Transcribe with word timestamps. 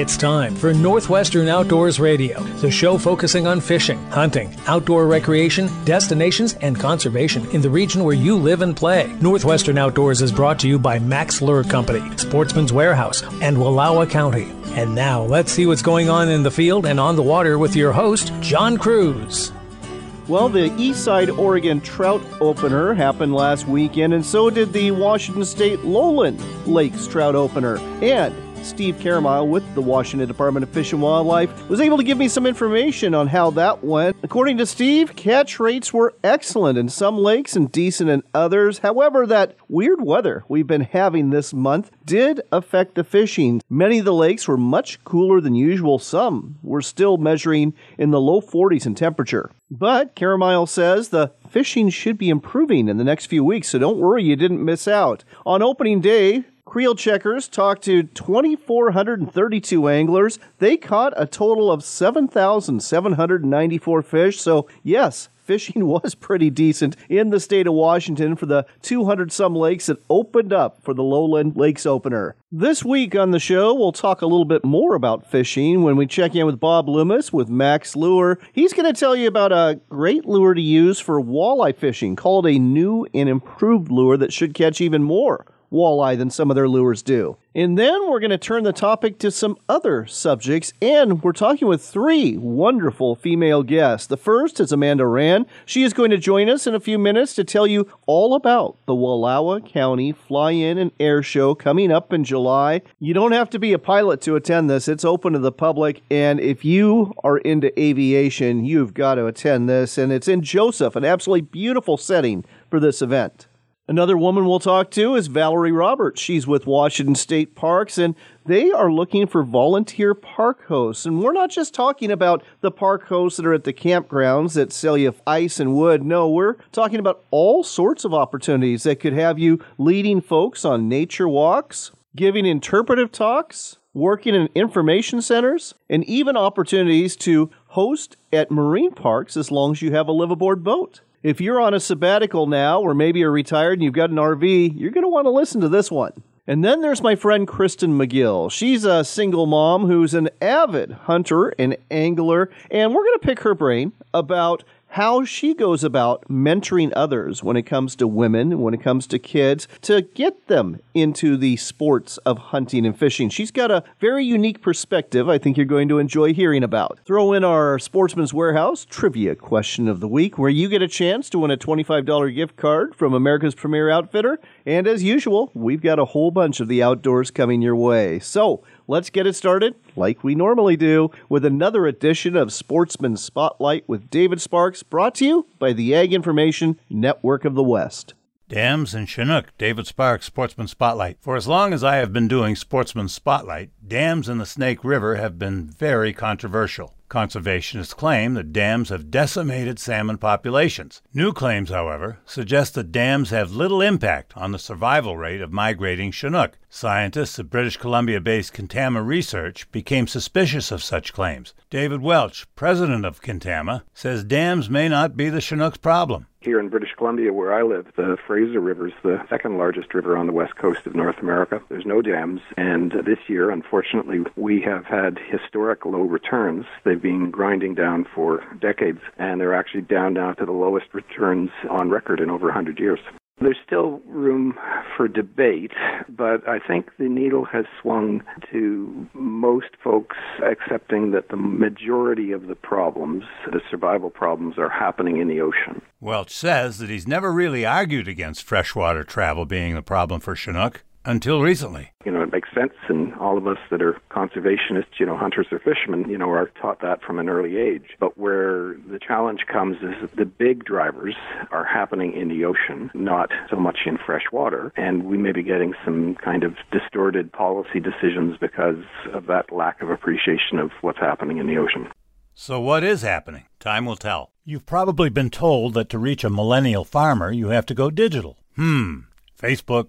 It's 0.00 0.16
time 0.16 0.56
for 0.56 0.72
Northwestern 0.72 1.48
Outdoors 1.48 2.00
Radio, 2.00 2.42
the 2.62 2.70
show 2.70 2.96
focusing 2.96 3.46
on 3.46 3.60
fishing, 3.60 4.02
hunting, 4.06 4.56
outdoor 4.66 5.06
recreation, 5.06 5.68
destinations, 5.84 6.54
and 6.62 6.80
conservation 6.80 7.44
in 7.50 7.60
the 7.60 7.68
region 7.68 8.02
where 8.02 8.14
you 8.14 8.34
live 8.34 8.62
and 8.62 8.74
play. 8.74 9.14
Northwestern 9.20 9.76
Outdoors 9.76 10.22
is 10.22 10.32
brought 10.32 10.58
to 10.60 10.68
you 10.68 10.78
by 10.78 10.98
Max 10.98 11.42
Lure 11.42 11.64
Company, 11.64 12.00
Sportsman's 12.16 12.72
Warehouse, 12.72 13.22
and 13.42 13.58
Wallowa 13.58 14.08
County. 14.08 14.50
And 14.68 14.94
now 14.94 15.20
let's 15.24 15.52
see 15.52 15.66
what's 15.66 15.82
going 15.82 16.08
on 16.08 16.30
in 16.30 16.44
the 16.44 16.50
field 16.50 16.86
and 16.86 16.98
on 16.98 17.14
the 17.14 17.22
water 17.22 17.58
with 17.58 17.76
your 17.76 17.92
host, 17.92 18.32
John 18.40 18.78
Cruz. 18.78 19.52
Well, 20.28 20.48
the 20.48 20.70
Eastside 20.78 21.36
Oregon 21.36 21.78
Trout 21.82 22.22
Opener 22.40 22.94
happened 22.94 23.34
last 23.34 23.68
weekend, 23.68 24.14
and 24.14 24.24
so 24.24 24.48
did 24.48 24.72
the 24.72 24.92
Washington 24.92 25.44
State 25.44 25.84
Lowland 25.84 26.40
Lakes 26.66 27.06
Trout 27.06 27.34
Opener. 27.34 27.76
And 28.00 28.34
Steve 28.62 28.96
Caromile 28.96 29.48
with 29.48 29.74
the 29.74 29.80
Washington 29.80 30.28
Department 30.28 30.62
of 30.64 30.70
Fish 30.70 30.92
and 30.92 31.02
Wildlife 31.02 31.68
was 31.68 31.80
able 31.80 31.96
to 31.96 32.04
give 32.04 32.18
me 32.18 32.28
some 32.28 32.46
information 32.46 33.14
on 33.14 33.26
how 33.26 33.50
that 33.50 33.82
went. 33.82 34.16
According 34.22 34.58
to 34.58 34.66
Steve, 34.66 35.16
catch 35.16 35.58
rates 35.58 35.92
were 35.92 36.14
excellent 36.22 36.78
in 36.78 36.88
some 36.88 37.18
lakes 37.18 37.56
and 37.56 37.72
decent 37.72 38.10
in 38.10 38.22
others. 38.34 38.78
However, 38.78 39.26
that 39.26 39.56
weird 39.68 40.00
weather 40.02 40.44
we've 40.48 40.66
been 40.66 40.82
having 40.82 41.30
this 41.30 41.52
month 41.52 41.90
did 42.04 42.40
affect 42.52 42.94
the 42.94 43.04
fishing. 43.04 43.62
Many 43.68 43.98
of 44.00 44.04
the 44.04 44.14
lakes 44.14 44.46
were 44.46 44.56
much 44.56 45.02
cooler 45.04 45.40
than 45.40 45.54
usual. 45.54 45.98
Some 45.98 46.58
were 46.62 46.82
still 46.82 47.16
measuring 47.16 47.74
in 47.98 48.10
the 48.10 48.20
low 48.20 48.40
40s 48.40 48.86
in 48.86 48.94
temperature. 48.94 49.50
But 49.70 50.16
Caromile 50.16 50.68
says 50.68 51.08
the 51.08 51.32
fishing 51.48 51.90
should 51.90 52.18
be 52.18 52.28
improving 52.28 52.88
in 52.88 52.96
the 52.96 53.04
next 53.04 53.26
few 53.26 53.44
weeks, 53.44 53.68
so 53.68 53.78
don't 53.78 53.98
worry 53.98 54.24
you 54.24 54.36
didn't 54.36 54.64
miss 54.64 54.88
out. 54.88 55.24
On 55.46 55.62
opening 55.62 56.00
day, 56.00 56.44
Creel 56.70 56.94
Checkers 56.94 57.48
talked 57.48 57.82
to 57.82 58.04
2,432 58.04 59.88
anglers. 59.88 60.38
They 60.60 60.76
caught 60.76 61.12
a 61.16 61.26
total 61.26 61.68
of 61.68 61.82
7,794 61.82 64.02
fish. 64.02 64.40
So, 64.40 64.68
yes, 64.84 65.28
fishing 65.42 65.86
was 65.88 66.14
pretty 66.14 66.48
decent 66.48 66.94
in 67.08 67.30
the 67.30 67.40
state 67.40 67.66
of 67.66 67.74
Washington 67.74 68.36
for 68.36 68.46
the 68.46 68.66
200 68.82 69.32
some 69.32 69.56
lakes 69.56 69.86
that 69.86 70.00
opened 70.08 70.52
up 70.52 70.80
for 70.84 70.94
the 70.94 71.02
Lowland 71.02 71.56
Lakes 71.56 71.86
opener. 71.86 72.36
This 72.52 72.84
week 72.84 73.16
on 73.16 73.32
the 73.32 73.40
show, 73.40 73.74
we'll 73.74 73.90
talk 73.90 74.22
a 74.22 74.26
little 74.26 74.44
bit 74.44 74.64
more 74.64 74.94
about 74.94 75.28
fishing 75.28 75.82
when 75.82 75.96
we 75.96 76.06
check 76.06 76.36
in 76.36 76.46
with 76.46 76.60
Bob 76.60 76.88
Loomis 76.88 77.32
with 77.32 77.48
Max 77.48 77.96
Lure. 77.96 78.38
He's 78.52 78.74
going 78.74 78.86
to 78.86 78.92
tell 78.92 79.16
you 79.16 79.26
about 79.26 79.50
a 79.50 79.80
great 79.88 80.24
lure 80.24 80.54
to 80.54 80.62
use 80.62 81.00
for 81.00 81.20
walleye 81.20 81.74
fishing 81.74 82.14
called 82.14 82.46
a 82.46 82.60
new 82.60 83.08
and 83.12 83.28
improved 83.28 83.90
lure 83.90 84.16
that 84.18 84.32
should 84.32 84.54
catch 84.54 84.80
even 84.80 85.02
more 85.02 85.46
walleye 85.72 86.16
than 86.16 86.30
some 86.30 86.50
of 86.50 86.54
their 86.54 86.68
lures 86.68 87.02
do. 87.02 87.36
And 87.54 87.76
then 87.76 88.08
we're 88.08 88.20
going 88.20 88.30
to 88.30 88.38
turn 88.38 88.62
the 88.62 88.72
topic 88.72 89.18
to 89.18 89.30
some 89.30 89.58
other 89.68 90.06
subjects, 90.06 90.72
and 90.80 91.20
we're 91.22 91.32
talking 91.32 91.66
with 91.66 91.82
three 91.82 92.36
wonderful 92.36 93.16
female 93.16 93.64
guests. 93.64 94.06
The 94.06 94.16
first 94.16 94.60
is 94.60 94.70
Amanda 94.70 95.04
Rand. 95.04 95.46
She 95.66 95.82
is 95.82 95.92
going 95.92 96.10
to 96.10 96.16
join 96.18 96.48
us 96.48 96.68
in 96.68 96.76
a 96.76 96.80
few 96.80 96.96
minutes 96.96 97.34
to 97.34 97.44
tell 97.44 97.66
you 97.66 97.88
all 98.06 98.34
about 98.34 98.76
the 98.86 98.94
Wallowa 98.94 99.66
County 99.66 100.12
Fly 100.12 100.52
In 100.52 100.78
and 100.78 100.92
Air 101.00 101.24
Show 101.24 101.56
coming 101.56 101.90
up 101.90 102.12
in 102.12 102.22
July. 102.22 102.82
You 103.00 103.14
don't 103.14 103.32
have 103.32 103.50
to 103.50 103.58
be 103.58 103.72
a 103.72 103.80
pilot 103.80 104.20
to 104.22 104.36
attend 104.36 104.70
this, 104.70 104.86
it's 104.86 105.04
open 105.04 105.32
to 105.32 105.40
the 105.40 105.50
public, 105.50 106.02
and 106.08 106.38
if 106.38 106.64
you 106.64 107.12
are 107.24 107.38
into 107.38 107.78
aviation, 107.80 108.64
you've 108.64 108.94
got 108.94 109.16
to 109.16 109.26
attend 109.26 109.68
this. 109.68 109.98
And 109.98 110.12
it's 110.12 110.28
in 110.28 110.42
Joseph, 110.42 110.94
an 110.94 111.04
absolutely 111.04 111.42
beautiful 111.42 111.96
setting 111.96 112.44
for 112.68 112.78
this 112.78 113.02
event. 113.02 113.48
Another 113.90 114.16
woman 114.16 114.46
we'll 114.46 114.60
talk 114.60 114.92
to 114.92 115.16
is 115.16 115.26
Valerie 115.26 115.72
Roberts. 115.72 116.20
She's 116.20 116.46
with 116.46 116.64
Washington 116.64 117.16
State 117.16 117.56
Parks, 117.56 117.98
and 117.98 118.14
they 118.46 118.70
are 118.70 118.92
looking 118.92 119.26
for 119.26 119.42
volunteer 119.42 120.14
park 120.14 120.64
hosts. 120.66 121.06
And 121.06 121.20
we're 121.20 121.32
not 121.32 121.50
just 121.50 121.74
talking 121.74 122.12
about 122.12 122.44
the 122.60 122.70
park 122.70 123.08
hosts 123.08 123.36
that 123.36 123.46
are 123.46 123.52
at 123.52 123.64
the 123.64 123.72
campgrounds 123.72 124.54
that 124.54 124.72
sell 124.72 124.96
you 124.96 125.12
ice 125.26 125.58
and 125.58 125.74
wood. 125.74 126.04
No, 126.04 126.30
we're 126.30 126.54
talking 126.70 127.00
about 127.00 127.24
all 127.32 127.64
sorts 127.64 128.04
of 128.04 128.14
opportunities 128.14 128.84
that 128.84 129.00
could 129.00 129.14
have 129.14 129.40
you 129.40 129.60
leading 129.76 130.20
folks 130.20 130.64
on 130.64 130.88
nature 130.88 131.28
walks, 131.28 131.90
giving 132.14 132.46
interpretive 132.46 133.10
talks, 133.10 133.78
working 133.92 134.36
in 134.36 134.48
information 134.54 135.20
centers, 135.20 135.74
and 135.88 136.04
even 136.04 136.36
opportunities 136.36 137.16
to 137.16 137.50
host 137.70 138.16
at 138.32 138.52
marine 138.52 138.92
parks 138.92 139.36
as 139.36 139.50
long 139.50 139.72
as 139.72 139.82
you 139.82 139.90
have 139.90 140.06
a 140.06 140.12
live 140.12 140.30
aboard 140.30 140.62
boat. 140.62 141.00
If 141.22 141.38
you're 141.38 141.60
on 141.60 141.74
a 141.74 141.80
sabbatical 141.80 142.46
now, 142.46 142.80
or 142.80 142.94
maybe 142.94 143.20
you're 143.20 143.30
retired 143.30 143.74
and 143.74 143.82
you've 143.82 143.92
got 143.92 144.08
an 144.08 144.16
RV, 144.16 144.72
you're 144.74 144.90
going 144.90 145.04
to 145.04 145.08
want 145.08 145.26
to 145.26 145.30
listen 145.30 145.60
to 145.60 145.68
this 145.68 145.90
one. 145.90 146.12
And 146.46 146.64
then 146.64 146.80
there's 146.80 147.02
my 147.02 147.14
friend 147.14 147.46
Kristen 147.46 147.98
McGill. 147.98 148.50
She's 148.50 148.86
a 148.86 149.04
single 149.04 149.44
mom 149.44 149.86
who's 149.86 150.14
an 150.14 150.30
avid 150.40 150.92
hunter 150.92 151.50
and 151.58 151.76
angler, 151.90 152.48
and 152.70 152.94
we're 152.94 153.04
going 153.04 153.18
to 153.20 153.26
pick 153.26 153.40
her 153.40 153.54
brain 153.54 153.92
about 154.14 154.64
how 154.90 155.24
she 155.24 155.54
goes 155.54 155.84
about 155.84 156.26
mentoring 156.28 156.92
others 156.96 157.44
when 157.44 157.56
it 157.56 157.62
comes 157.62 157.94
to 157.94 158.08
women, 158.08 158.60
when 158.60 158.74
it 158.74 158.82
comes 158.82 159.06
to 159.06 159.18
kids, 159.18 159.68
to 159.82 160.02
get 160.02 160.48
them 160.48 160.80
into 160.94 161.36
the 161.36 161.56
sports 161.56 162.18
of 162.18 162.38
hunting 162.38 162.84
and 162.84 162.98
fishing. 162.98 163.28
She's 163.28 163.52
got 163.52 163.70
a 163.70 163.84
very 164.00 164.24
unique 164.24 164.60
perspective 164.60 165.28
I 165.28 165.38
think 165.38 165.56
you're 165.56 165.66
going 165.66 165.88
to 165.90 165.98
enjoy 165.98 166.34
hearing 166.34 166.64
about. 166.64 166.98
Throw 167.04 167.32
in 167.32 167.44
our 167.44 167.78
Sportsman's 167.78 168.34
Warehouse 168.34 168.84
trivia 168.84 169.36
question 169.36 169.86
of 169.86 170.00
the 170.00 170.08
week, 170.08 170.38
where 170.38 170.50
you 170.50 170.68
get 170.68 170.82
a 170.82 170.88
chance 170.88 171.30
to 171.30 171.38
win 171.38 171.52
a 171.52 171.56
$25 171.56 172.34
gift 172.34 172.56
card 172.56 172.94
from 172.96 173.14
America's 173.14 173.54
Premier 173.54 173.90
Outfitter. 173.90 174.40
And 174.66 174.88
as 174.88 175.04
usual, 175.04 175.52
we've 175.54 175.82
got 175.82 176.00
a 176.00 176.06
whole 176.06 176.32
bunch 176.32 176.58
of 176.58 176.66
the 176.66 176.82
outdoors 176.82 177.30
coming 177.30 177.62
your 177.62 177.76
way. 177.76 178.18
So, 178.18 178.64
let's 178.90 179.08
get 179.08 179.24
it 179.24 179.36
started, 179.36 179.76
like 179.94 180.24
we 180.24 180.34
normally 180.34 180.76
do, 180.76 181.12
with 181.28 181.44
another 181.44 181.86
edition 181.86 182.34
of 182.34 182.52
Sportsman 182.52 183.16
Spotlight 183.16 183.88
with 183.88 184.10
David 184.10 184.40
Sparks, 184.40 184.82
brought 184.82 185.14
to 185.16 185.24
you 185.24 185.46
by 185.60 185.72
the 185.72 185.94
Ag 185.94 186.12
Information 186.12 186.78
Network 186.90 187.44
of 187.44 187.54
the 187.54 187.62
West. 187.62 188.14
Dams 188.48 188.92
and 188.92 189.08
Chinook, 189.08 189.56
David 189.58 189.86
Sparks, 189.86 190.26
Sportsman 190.26 190.66
Spotlight. 190.66 191.18
For 191.20 191.36
as 191.36 191.46
long 191.46 191.72
as 191.72 191.84
I 191.84 191.96
have 191.96 192.12
been 192.12 192.26
doing 192.26 192.56
Sportsman 192.56 193.06
Spotlight, 193.06 193.70
dams 193.86 194.28
in 194.28 194.38
the 194.38 194.44
Snake 194.44 194.82
River 194.82 195.14
have 195.14 195.38
been 195.38 195.70
very 195.70 196.12
controversial. 196.12 196.96
Conservationists 197.10 197.94
claim 197.94 198.34
that 198.34 198.52
dams 198.52 198.88
have 198.88 199.10
decimated 199.10 199.80
salmon 199.80 200.16
populations. 200.16 201.02
New 201.12 201.32
claims, 201.32 201.70
however, 201.70 202.20
suggest 202.24 202.74
that 202.74 202.92
dams 202.92 203.30
have 203.30 203.50
little 203.50 203.82
impact 203.82 204.36
on 204.36 204.52
the 204.52 204.60
survival 204.60 205.16
rate 205.16 205.40
of 205.40 205.50
migrating 205.50 206.12
Chinook. 206.12 206.56
Scientists 206.68 207.36
at 207.40 207.50
British 207.50 207.76
Columbia 207.76 208.20
based 208.20 208.54
Kintama 208.54 209.04
Research 209.04 209.68
became 209.72 210.06
suspicious 210.06 210.70
of 210.70 210.84
such 210.84 211.12
claims. 211.12 211.52
David 211.68 212.00
Welch, 212.00 212.46
president 212.54 213.04
of 213.04 213.20
Kintama, 213.20 213.82
says 213.92 214.22
dams 214.22 214.70
may 214.70 214.88
not 214.88 215.16
be 215.16 215.28
the 215.28 215.40
Chinook's 215.40 215.78
problem. 215.78 216.28
Here 216.42 216.58
in 216.58 216.70
British 216.70 216.94
Columbia, 216.96 217.34
where 217.34 217.52
I 217.52 217.60
live, 217.60 217.92
the 217.96 218.16
Fraser 218.26 218.60
River 218.60 218.86
is 218.86 218.94
the 219.02 219.22
second 219.28 219.58
largest 219.58 219.92
river 219.92 220.16
on 220.16 220.26
the 220.26 220.32
west 220.32 220.56
coast 220.56 220.86
of 220.86 220.94
North 220.94 221.18
America. 221.18 221.60
There's 221.68 221.84
no 221.84 222.00
dams, 222.00 222.40
and 222.56 222.92
this 223.04 223.18
year, 223.28 223.50
unfortunately, 223.50 224.20
we 224.36 224.62
have 224.62 224.86
had 224.86 225.18
historic 225.18 225.84
low 225.84 226.00
returns. 226.00 226.64
They've 226.82 227.00
been 227.00 227.30
grinding 227.30 227.74
down 227.74 228.06
for 228.14 228.42
decades, 228.58 229.00
and 229.18 229.38
they're 229.38 229.54
actually 229.54 229.82
down 229.82 230.14
now 230.14 230.32
to 230.32 230.46
the 230.46 230.52
lowest 230.52 230.86
returns 230.94 231.50
on 231.68 231.90
record 231.90 232.20
in 232.20 232.30
over 232.30 232.46
100 232.46 232.80
years. 232.80 233.00
There's 233.40 233.56
still 233.66 234.00
room 234.06 234.58
for 234.96 235.08
debate, 235.08 235.72
but 236.10 236.46
I 236.46 236.58
think 236.58 236.90
the 236.98 237.08
needle 237.08 237.46
has 237.46 237.64
swung 237.80 238.22
to 238.52 239.08
most 239.14 239.70
folks 239.82 240.16
accepting 240.44 241.12
that 241.12 241.30
the 241.30 241.36
majority 241.36 242.32
of 242.32 242.48
the 242.48 242.54
problems, 242.54 243.24
the 243.50 243.62
survival 243.70 244.10
problems, 244.10 244.58
are 244.58 244.68
happening 244.68 245.16
in 245.16 245.28
the 245.28 245.40
ocean. 245.40 245.80
Welch 246.00 246.34
says 246.34 246.78
that 246.78 246.90
he's 246.90 247.08
never 247.08 247.32
really 247.32 247.64
argued 247.64 248.08
against 248.08 248.44
freshwater 248.44 249.04
travel 249.04 249.46
being 249.46 249.74
the 249.74 249.82
problem 249.82 250.20
for 250.20 250.36
Chinook 250.36 250.84
until 251.04 251.40
recently. 251.40 251.92
You 252.04 252.12
know, 252.12 252.22
it 252.22 252.32
makes 252.32 252.48
sense, 252.54 252.72
and 252.88 253.14
all 253.14 253.38
of 253.38 253.46
us 253.46 253.58
that 253.70 253.82
are 253.82 253.98
conservationists, 254.10 254.98
you 254.98 255.06
know, 255.06 255.16
hunters 255.16 255.46
or 255.50 255.58
fishermen, 255.58 256.08
you 256.08 256.18
know, 256.18 256.30
are 256.30 256.50
taught 256.60 256.80
that 256.82 257.02
from 257.02 257.18
an 257.18 257.28
early 257.28 257.56
age. 257.56 257.96
But 257.98 258.18
where 258.18 258.74
the 258.90 258.98
challenge 258.98 259.46
comes 259.50 259.76
is 259.78 259.94
that 260.00 260.16
the 260.16 260.24
big 260.24 260.64
drivers 260.64 261.14
are 261.50 261.64
happening 261.64 262.12
in 262.12 262.28
the 262.28 262.44
ocean, 262.44 262.90
not 262.94 263.30
so 263.48 263.56
much 263.56 263.80
in 263.86 263.98
fresh 263.98 264.24
water, 264.32 264.72
and 264.76 265.04
we 265.04 265.18
may 265.18 265.32
be 265.32 265.42
getting 265.42 265.74
some 265.84 266.16
kind 266.16 266.44
of 266.44 266.56
distorted 266.70 267.32
policy 267.32 267.80
decisions 267.80 268.36
because 268.38 268.84
of 269.12 269.26
that 269.26 269.52
lack 269.52 269.82
of 269.82 269.90
appreciation 269.90 270.58
of 270.58 270.70
what's 270.80 270.98
happening 270.98 271.38
in 271.38 271.46
the 271.46 271.56
ocean. 271.56 271.88
So, 272.34 272.60
what 272.60 272.82
is 272.82 273.02
happening? 273.02 273.44
Time 273.58 273.84
will 273.84 273.96
tell. 273.96 274.30
You've 274.44 274.64
probably 274.64 275.10
been 275.10 275.30
told 275.30 275.74
that 275.74 275.90
to 275.90 275.98
reach 275.98 276.24
a 276.24 276.30
millennial 276.30 276.84
farmer, 276.84 277.30
you 277.30 277.48
have 277.48 277.66
to 277.66 277.74
go 277.74 277.90
digital. 277.90 278.38
Hmm. 278.56 279.00
Facebook, 279.40 279.88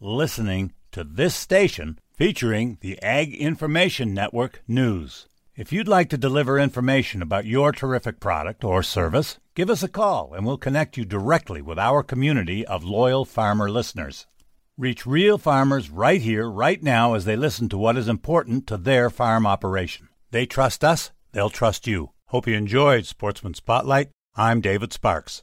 listening 0.00 0.72
to 0.92 1.04
this 1.04 1.34
station 1.34 1.98
featuring 2.16 2.78
the 2.80 3.00
Ag 3.02 3.34
Information 3.34 4.14
Network 4.14 4.62
News. 4.66 5.26
If 5.54 5.72
you'd 5.72 5.88
like 5.88 6.08
to 6.10 6.16
deliver 6.16 6.58
information 6.58 7.20
about 7.20 7.44
your 7.44 7.70
terrific 7.70 8.18
product 8.18 8.64
or 8.64 8.82
service, 8.82 9.38
give 9.54 9.68
us 9.68 9.82
a 9.82 9.88
call 9.88 10.32
and 10.32 10.46
we'll 10.46 10.56
connect 10.56 10.96
you 10.96 11.04
directly 11.04 11.60
with 11.60 11.78
our 11.78 12.02
community 12.02 12.66
of 12.66 12.82
loyal 12.82 13.26
farmer 13.26 13.70
listeners. 13.70 14.26
Reach 14.78 15.04
real 15.04 15.36
farmers 15.36 15.90
right 15.90 16.22
here, 16.22 16.48
right 16.48 16.82
now, 16.82 17.12
as 17.12 17.26
they 17.26 17.36
listen 17.36 17.68
to 17.68 17.76
what 17.76 17.98
is 17.98 18.08
important 18.08 18.66
to 18.66 18.78
their 18.78 19.10
farm 19.10 19.46
operation. 19.46 20.08
They 20.30 20.46
trust 20.46 20.82
us, 20.82 21.10
they'll 21.32 21.50
trust 21.50 21.86
you. 21.86 22.12
Hope 22.28 22.46
you 22.46 22.54
enjoyed 22.54 23.04
Sportsman 23.04 23.52
Spotlight. 23.52 24.08
I'm 24.34 24.62
David 24.62 24.94
Sparks. 24.94 25.42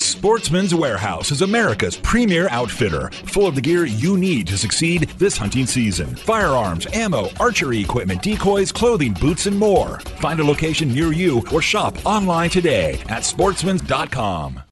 Sportsman's 0.00 0.74
Warehouse 0.74 1.30
is 1.30 1.42
America's 1.42 1.96
premier 1.96 2.48
outfitter, 2.50 3.10
full 3.10 3.46
of 3.46 3.54
the 3.54 3.60
gear 3.60 3.84
you 3.84 4.16
need 4.16 4.46
to 4.46 4.56
succeed 4.58 5.08
this 5.18 5.36
hunting 5.36 5.66
season. 5.66 6.14
Firearms, 6.14 6.86
ammo, 6.92 7.28
archery 7.40 7.80
equipment, 7.80 8.22
decoys, 8.22 8.72
clothing, 8.72 9.12
boots, 9.14 9.46
and 9.46 9.58
more. 9.58 10.00
Find 10.20 10.40
a 10.40 10.44
location 10.44 10.92
near 10.92 11.12
you 11.12 11.42
or 11.52 11.60
shop 11.62 11.94
online 12.06 12.50
today 12.50 12.94
at 13.08 13.22
sportsmans.com. 13.22 14.62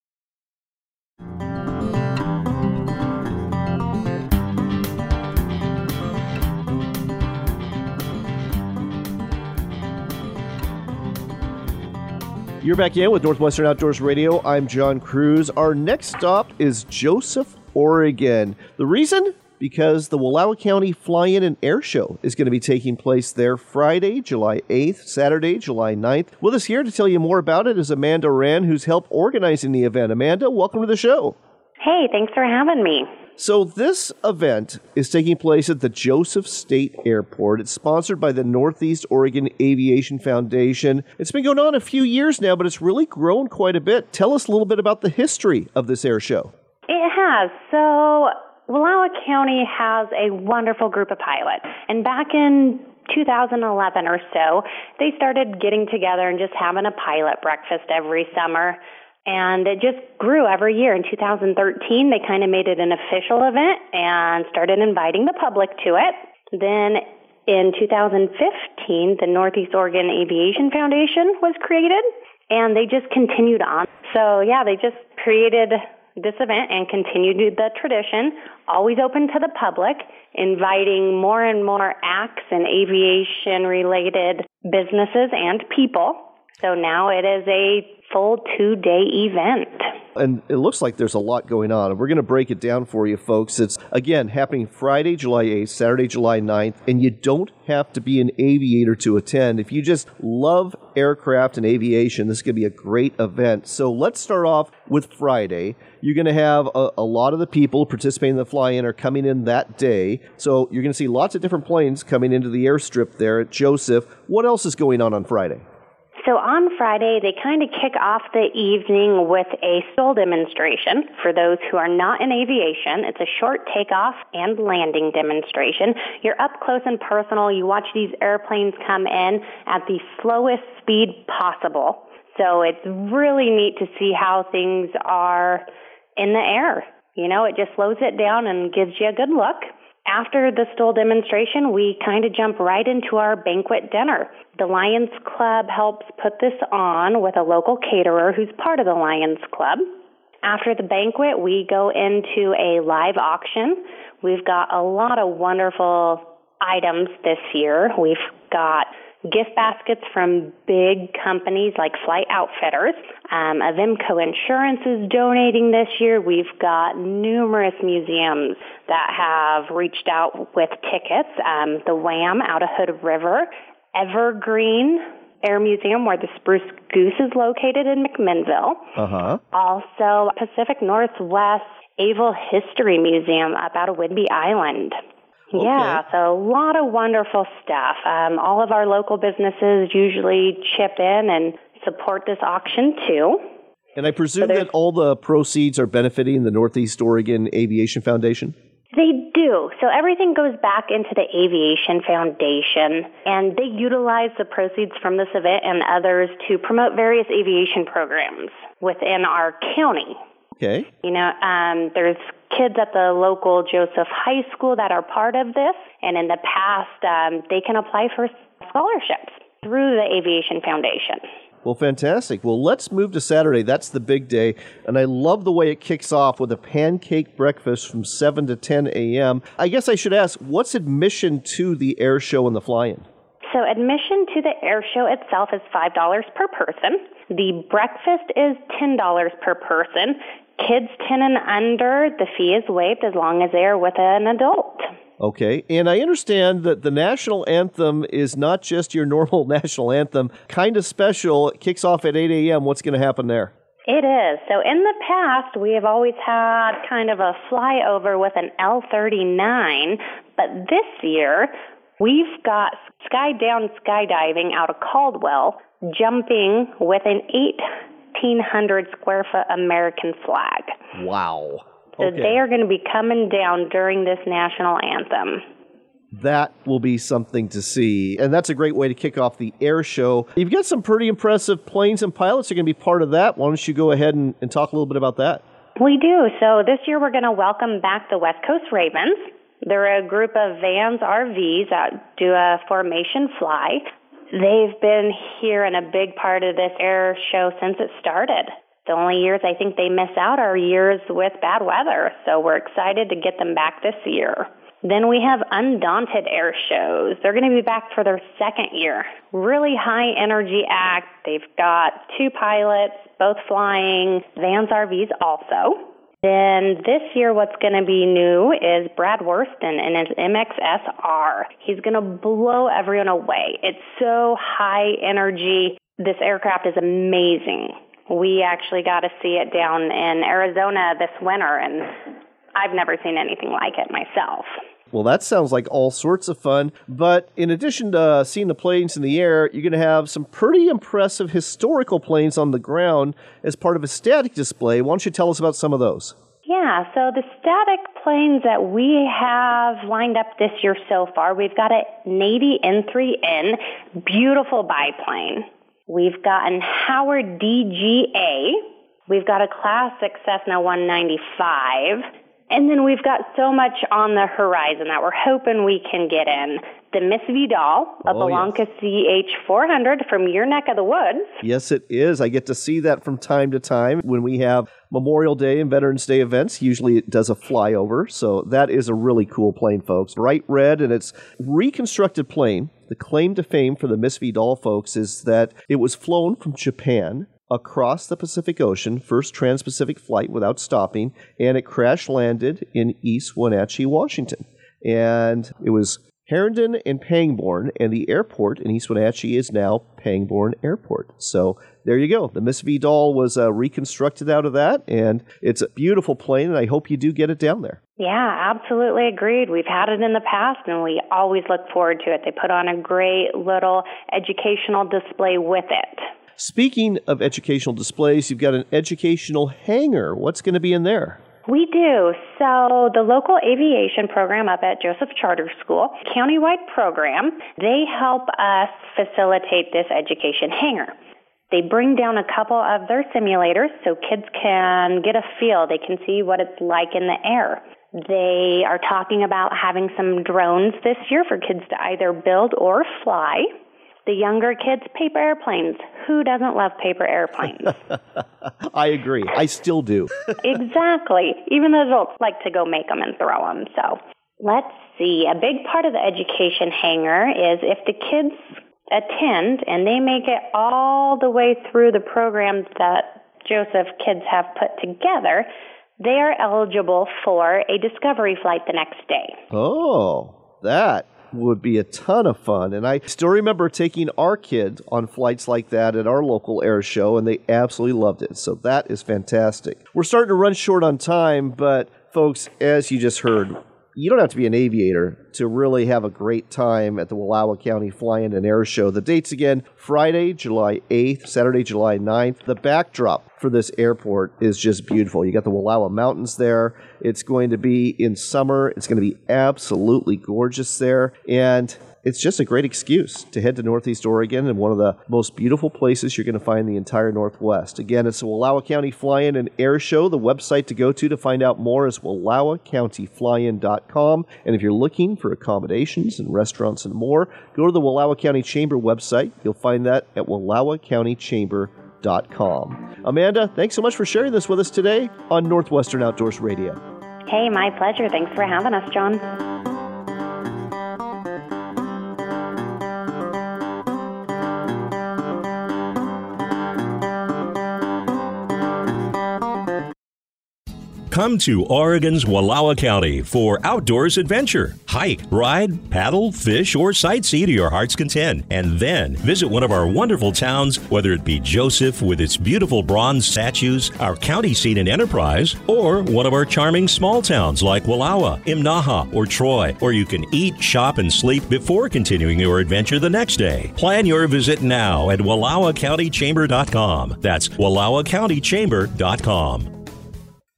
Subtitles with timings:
[12.67, 14.45] You're back in with Northwestern Outdoors Radio.
[14.45, 15.51] I'm John Cruz.
[15.51, 18.57] Our next stop is Joseph, Oregon.
[18.77, 19.37] The reason?
[19.61, 23.31] Because the Wallowa County Fly In and Air Show is going to be taking place
[23.31, 26.31] there Friday, July 8th, Saturday, July 9th.
[26.41, 29.71] With us here to tell you more about it is Amanda Wran, who's helped organizing
[29.71, 30.11] the event.
[30.11, 31.37] Amanda, welcome to the show.
[31.79, 33.05] Hey, thanks for having me.
[33.39, 37.61] So, this event is taking place at the Joseph State Airport.
[37.61, 41.05] It's sponsored by the Northeast Oregon Aviation Foundation.
[41.19, 44.11] It's been going on a few years now, but it's really grown quite a bit.
[44.11, 46.55] Tell us a little bit about the history of this air show.
[46.89, 47.51] It has.
[47.71, 48.31] So,
[48.73, 51.67] Wallowa County has a wonderful group of pilots.
[51.89, 52.81] And back in
[53.15, 54.63] 2011 or so,
[54.99, 58.79] they started getting together and just having a pilot breakfast every summer
[59.27, 60.95] and it just grew every year.
[60.95, 65.71] In 2013, they kind of made it an official event and started inviting the public
[65.85, 66.15] to it.
[66.53, 67.03] Then
[67.47, 72.03] in 2015, the Northeast Oregon Aviation Foundation was created,
[72.51, 73.87] and they just continued on.
[74.15, 75.75] So, yeah, they just created
[76.17, 78.33] this event and continued the tradition,
[78.69, 79.97] always open to the public,
[80.35, 86.26] inviting more and more acts and aviation related businesses and people.
[86.63, 89.69] So now it is a full two day event.
[90.15, 91.91] And it looks like there's a lot going on.
[91.91, 93.61] And we're going to break it down for you, folks.
[93.61, 96.77] It's, again, happening Friday, July 8th, Saturday, July 9th.
[96.89, 99.61] And you don't have to be an aviator to attend.
[99.61, 103.67] If you just love aircraft and aviation, this is going to be a great event.
[103.67, 105.77] So let's start off with Friday.
[106.01, 108.87] You're going to have a, a lot of the people participating in the fly in
[108.87, 110.23] are coming in that day.
[110.39, 113.51] So you're going to see lots of different planes coming into the airstrip there at
[113.51, 114.07] Joseph.
[114.29, 115.61] What else is going on on Friday?
[116.27, 121.33] So on Friday, they kind of kick off the evening with a STOL demonstration for
[121.33, 123.07] those who are not in aviation.
[123.07, 125.95] It's a short takeoff and landing demonstration.
[126.23, 127.53] You're up close and personal.
[127.53, 132.03] You watch these airplanes come in at the slowest speed possible.
[132.37, 135.65] So it's really neat to see how things are
[136.17, 136.83] in the air.
[137.15, 139.63] You know, it just slows it down and gives you a good look.
[140.07, 144.31] After the STOL demonstration, we kind of jump right into our banquet dinner.
[144.59, 148.95] The Lions Club helps put this on with a local caterer who's part of the
[148.95, 149.79] Lions Club.
[150.43, 153.85] After the banquet, we go into a live auction.
[154.23, 156.23] We've got a lot of wonderful
[156.61, 157.91] items this year.
[157.99, 158.17] We've
[158.53, 158.86] got
[159.31, 162.95] gift baskets from big companies like Flight Outfitters.
[163.31, 166.21] Um, Avemco Insurance is donating this year.
[166.21, 168.57] We've got numerous museums
[168.89, 171.31] that have reached out with tickets.
[171.45, 173.47] Um, the WAAAM out of Hood River,
[173.95, 175.01] Evergreen
[175.43, 178.75] Air Museum, where the Spruce Goose is located in McMinnville.
[178.97, 179.39] Uh-huh.
[179.53, 181.65] Also, Pacific Northwest
[181.99, 184.93] Able History Museum up out of Whidbey Island.
[185.55, 185.65] Okay.
[185.65, 187.97] Yeah, so a lot of wonderful stuff.
[188.05, 193.39] Um, all of our local businesses usually chip in and support this auction too.
[193.97, 198.55] And I presume that all the proceeds are benefiting the Northeast Oregon Aviation Foundation?
[198.95, 199.71] They do.
[199.81, 205.29] So everything goes back into the Aviation Foundation, and they utilize the proceeds from this
[205.35, 208.51] event and others to promote various aviation programs
[208.81, 210.17] within our county.
[210.57, 210.89] Okay.
[211.05, 212.17] You know, um, there's
[212.57, 216.39] kids at the local Joseph High School that are part of this, and in the
[216.43, 218.29] past, um, they can apply for
[218.69, 219.33] scholarships
[219.63, 221.21] through the Aviation Foundation.
[221.65, 222.45] Well, fantastic.
[222.45, 223.63] Well, let's move to Saturday.
[223.63, 224.55] That's the big day.
[224.87, 228.55] And I love the way it kicks off with a pancake breakfast from 7 to
[228.55, 229.43] 10 a.m.
[229.59, 233.05] I guess I should ask what's admission to the air show and the fly in?
[233.53, 237.01] So, admission to the air show itself is $5 per person.
[237.31, 240.21] The breakfast is $10 per person.
[240.59, 244.27] Kids 10 and under, the fee is waived as long as they are with an
[244.27, 244.81] adult.
[245.21, 250.31] Okay, and I understand that the national anthem is not just your normal national anthem,
[250.49, 251.51] kind of special.
[251.51, 252.65] It kicks off at 8 a.m.
[252.65, 253.53] What's going to happen there?
[253.87, 254.41] It is.
[254.49, 258.83] So in the past, we have always had kind of a flyover with an L
[258.91, 259.99] 39,
[260.37, 261.49] but this year,
[262.01, 262.73] we've got
[263.05, 265.61] sky down skydiving out of Caldwell,
[265.97, 267.21] jumping with an
[268.23, 270.63] 1,800 square foot American flag.
[271.07, 271.59] Wow.
[271.99, 272.21] So Okay.
[272.21, 275.43] they are going to be coming down during this national anthem.
[276.23, 278.17] That will be something to see.
[278.19, 280.27] And that's a great way to kick off the air show.
[280.37, 283.37] You've got some pretty impressive planes and pilots are going to be part of that.
[283.37, 285.43] Why don't you go ahead and, and talk a little bit about that?
[285.81, 286.29] We do.
[286.41, 289.17] So this year we're going to welcome back the West Coast Ravens.
[289.63, 293.79] They're a group of Van's RVs that do a formation fly.
[294.33, 298.47] They've been here and a big part of this air show since it started.
[298.87, 302.57] The only years I think they miss out are years with bad weather, so we're
[302.57, 304.47] excited to get them back this year.
[304.83, 307.17] Then we have Undaunted Air Shows.
[307.23, 309.05] They're going to be back for their second year.
[309.33, 311.09] Really high energy act.
[311.25, 315.96] They've got two pilots, both flying, Van's RVs also.
[316.27, 321.45] Then this year, what's going to be new is Brad Wursten and his MXSR.
[321.61, 323.61] He's going to blow everyone away.
[323.63, 325.79] It's so high energy.
[325.99, 327.69] This aircraft is amazing.
[328.11, 331.83] We actually got to see it down in Arizona this winter, and
[332.57, 334.47] I've never seen anything like it myself.
[334.97, 336.73] Well, that sounds like all sorts of fun.
[336.89, 340.09] But in addition to uh, seeing the planes in the air, you're going to have
[340.09, 344.81] some pretty impressive historical planes on the ground as part of a static display.
[344.81, 346.15] Why don't you tell us about some of those?
[346.47, 351.55] Yeah, so the static planes that we have lined up this year so far, we've
[351.55, 355.45] got a Navy N3N, beautiful biplane.
[355.87, 358.53] We've got an Howard DGA.
[359.11, 362.26] We've got a classic Cessna 195.
[362.49, 366.29] And then we've got so much on the horizon that we're hoping we can get
[366.29, 366.59] in.
[366.93, 371.27] The Miss Veedol, a Oh, Bellanca CH400 from your neck of the woods.
[371.43, 372.21] Yes, it is.
[372.21, 375.69] I get to see that from time to time when we have Memorial Day and
[375.71, 376.63] Veterans Day events.
[376.63, 378.11] Usually it does a flyover.
[378.11, 380.15] So that is a really cool plane, folks.
[380.15, 382.71] Bright red, and it's reconstructed plane.
[382.89, 386.55] The claim to fame for the Miss Veedol folks is that it was flown from
[386.55, 392.67] Japan across the Pacific Ocean, first trans Pacific flight without stopping, and it crash landed
[392.75, 394.45] in East Wenatchee, Washington.
[394.85, 395.99] And it was
[396.29, 401.23] Herndon and Pangborn, and the airport in East Wenatchee is now Pangborn Airport.
[401.23, 402.29] So there you go.
[402.29, 406.59] The Miss Veedol was uh, reconstructed out of that, and it's a beautiful plane, and
[406.59, 407.81] I hope you do get it down there.
[407.97, 409.49] Yeah, absolutely agreed.
[409.49, 412.21] We've had it in the past and we always look forward to it.
[412.25, 415.99] They put on a great little educational display with it.
[416.37, 420.15] Speaking of educational displays, you've got an educational hangar.
[420.15, 421.19] What's going to be in there?
[421.49, 422.13] We do.
[422.39, 428.69] So the local aviation program up at Joseph Charter School, countywide program, they help us
[428.97, 430.93] facilitate this education hangar.
[431.51, 435.67] They bring down a couple of their simulators so kids can get a feel.
[435.67, 437.63] They can see what it's like in the air.
[437.95, 442.85] They are talking about having some drones this year for kids to either build or
[443.05, 443.45] fly.
[444.07, 445.77] The younger kids, paper airplanes.
[446.07, 447.67] Who doesn't love paper airplanes?
[448.75, 449.25] I agree.
[449.29, 450.07] I still do.
[450.45, 451.35] exactly.
[451.51, 453.65] Even the adults like to go make them and throw them.
[453.75, 453.99] So
[454.39, 455.27] let's see.
[455.29, 458.35] A big part of the education hangar is if the kids
[458.93, 464.47] attend and they make it all the way through the programs that Joseph kids have
[464.59, 465.47] put together,
[466.03, 469.35] they are eligible for a discovery flight the next day.
[469.51, 472.73] Oh, that would be a ton of fun.
[472.73, 476.83] And I still remember taking our kids on flights like that at our local air
[476.83, 478.37] show, and they absolutely loved it.
[478.37, 479.87] So that is fantastic.
[479.95, 483.57] We're starting to run short on time, but folks, as you just heard,
[483.99, 487.17] you don't have to be an aviator to really have a great time at the
[487.17, 488.91] Wallowa County Fly-In and Air Show.
[488.91, 492.45] The dates again, Friday, July 8th, Saturday, July 9th.
[492.45, 495.25] The backdrop for this airport is just beautiful.
[495.25, 496.75] You got the Wallowa Mountains there.
[497.01, 498.69] It's going to be in summer.
[498.77, 501.15] It's going to be absolutely gorgeous there.
[501.27, 501.75] And
[502.07, 505.35] it's just a great excuse to head to Northeast Oregon and one of the most
[505.35, 507.81] beautiful places you're going to find in the entire Northwest.
[507.81, 510.09] Again, it's the Wallowa County Fly-In and Air Show.
[510.09, 514.27] The website to go to to find out more is wallowacountyflyin.com.
[514.45, 518.43] And if you're looking for accommodations and restaurants and more, go to the Wallowa County
[518.43, 519.33] Chamber website.
[519.43, 523.03] You'll find that at wallowacountychamber.com.
[523.05, 526.73] Amanda, thanks so much for sharing this with us today on Northwestern Outdoors Radio.
[527.27, 528.09] Hey, my pleasure.
[528.09, 529.76] Thanks for having us, John.
[541.17, 544.75] Come to Oregon's Wallowa County for outdoors adventure.
[544.87, 548.45] Hike, ride, paddle, fish, or sightsee to your heart's content.
[548.51, 552.83] And then visit one of our wonderful towns, whether it be Joseph with its beautiful
[552.83, 557.85] bronze statues, our county seat in Enterprise, or one of our charming small towns like
[557.85, 562.99] Wallowa, Imnaha, or Troy, where you can eat, shop, and sleep before continuing your adventure
[562.99, 563.73] the next day.
[563.79, 567.17] Plan your visit now at WallowaCountyChamber.com.
[567.21, 569.76] That's WallowaCountyChamber.com.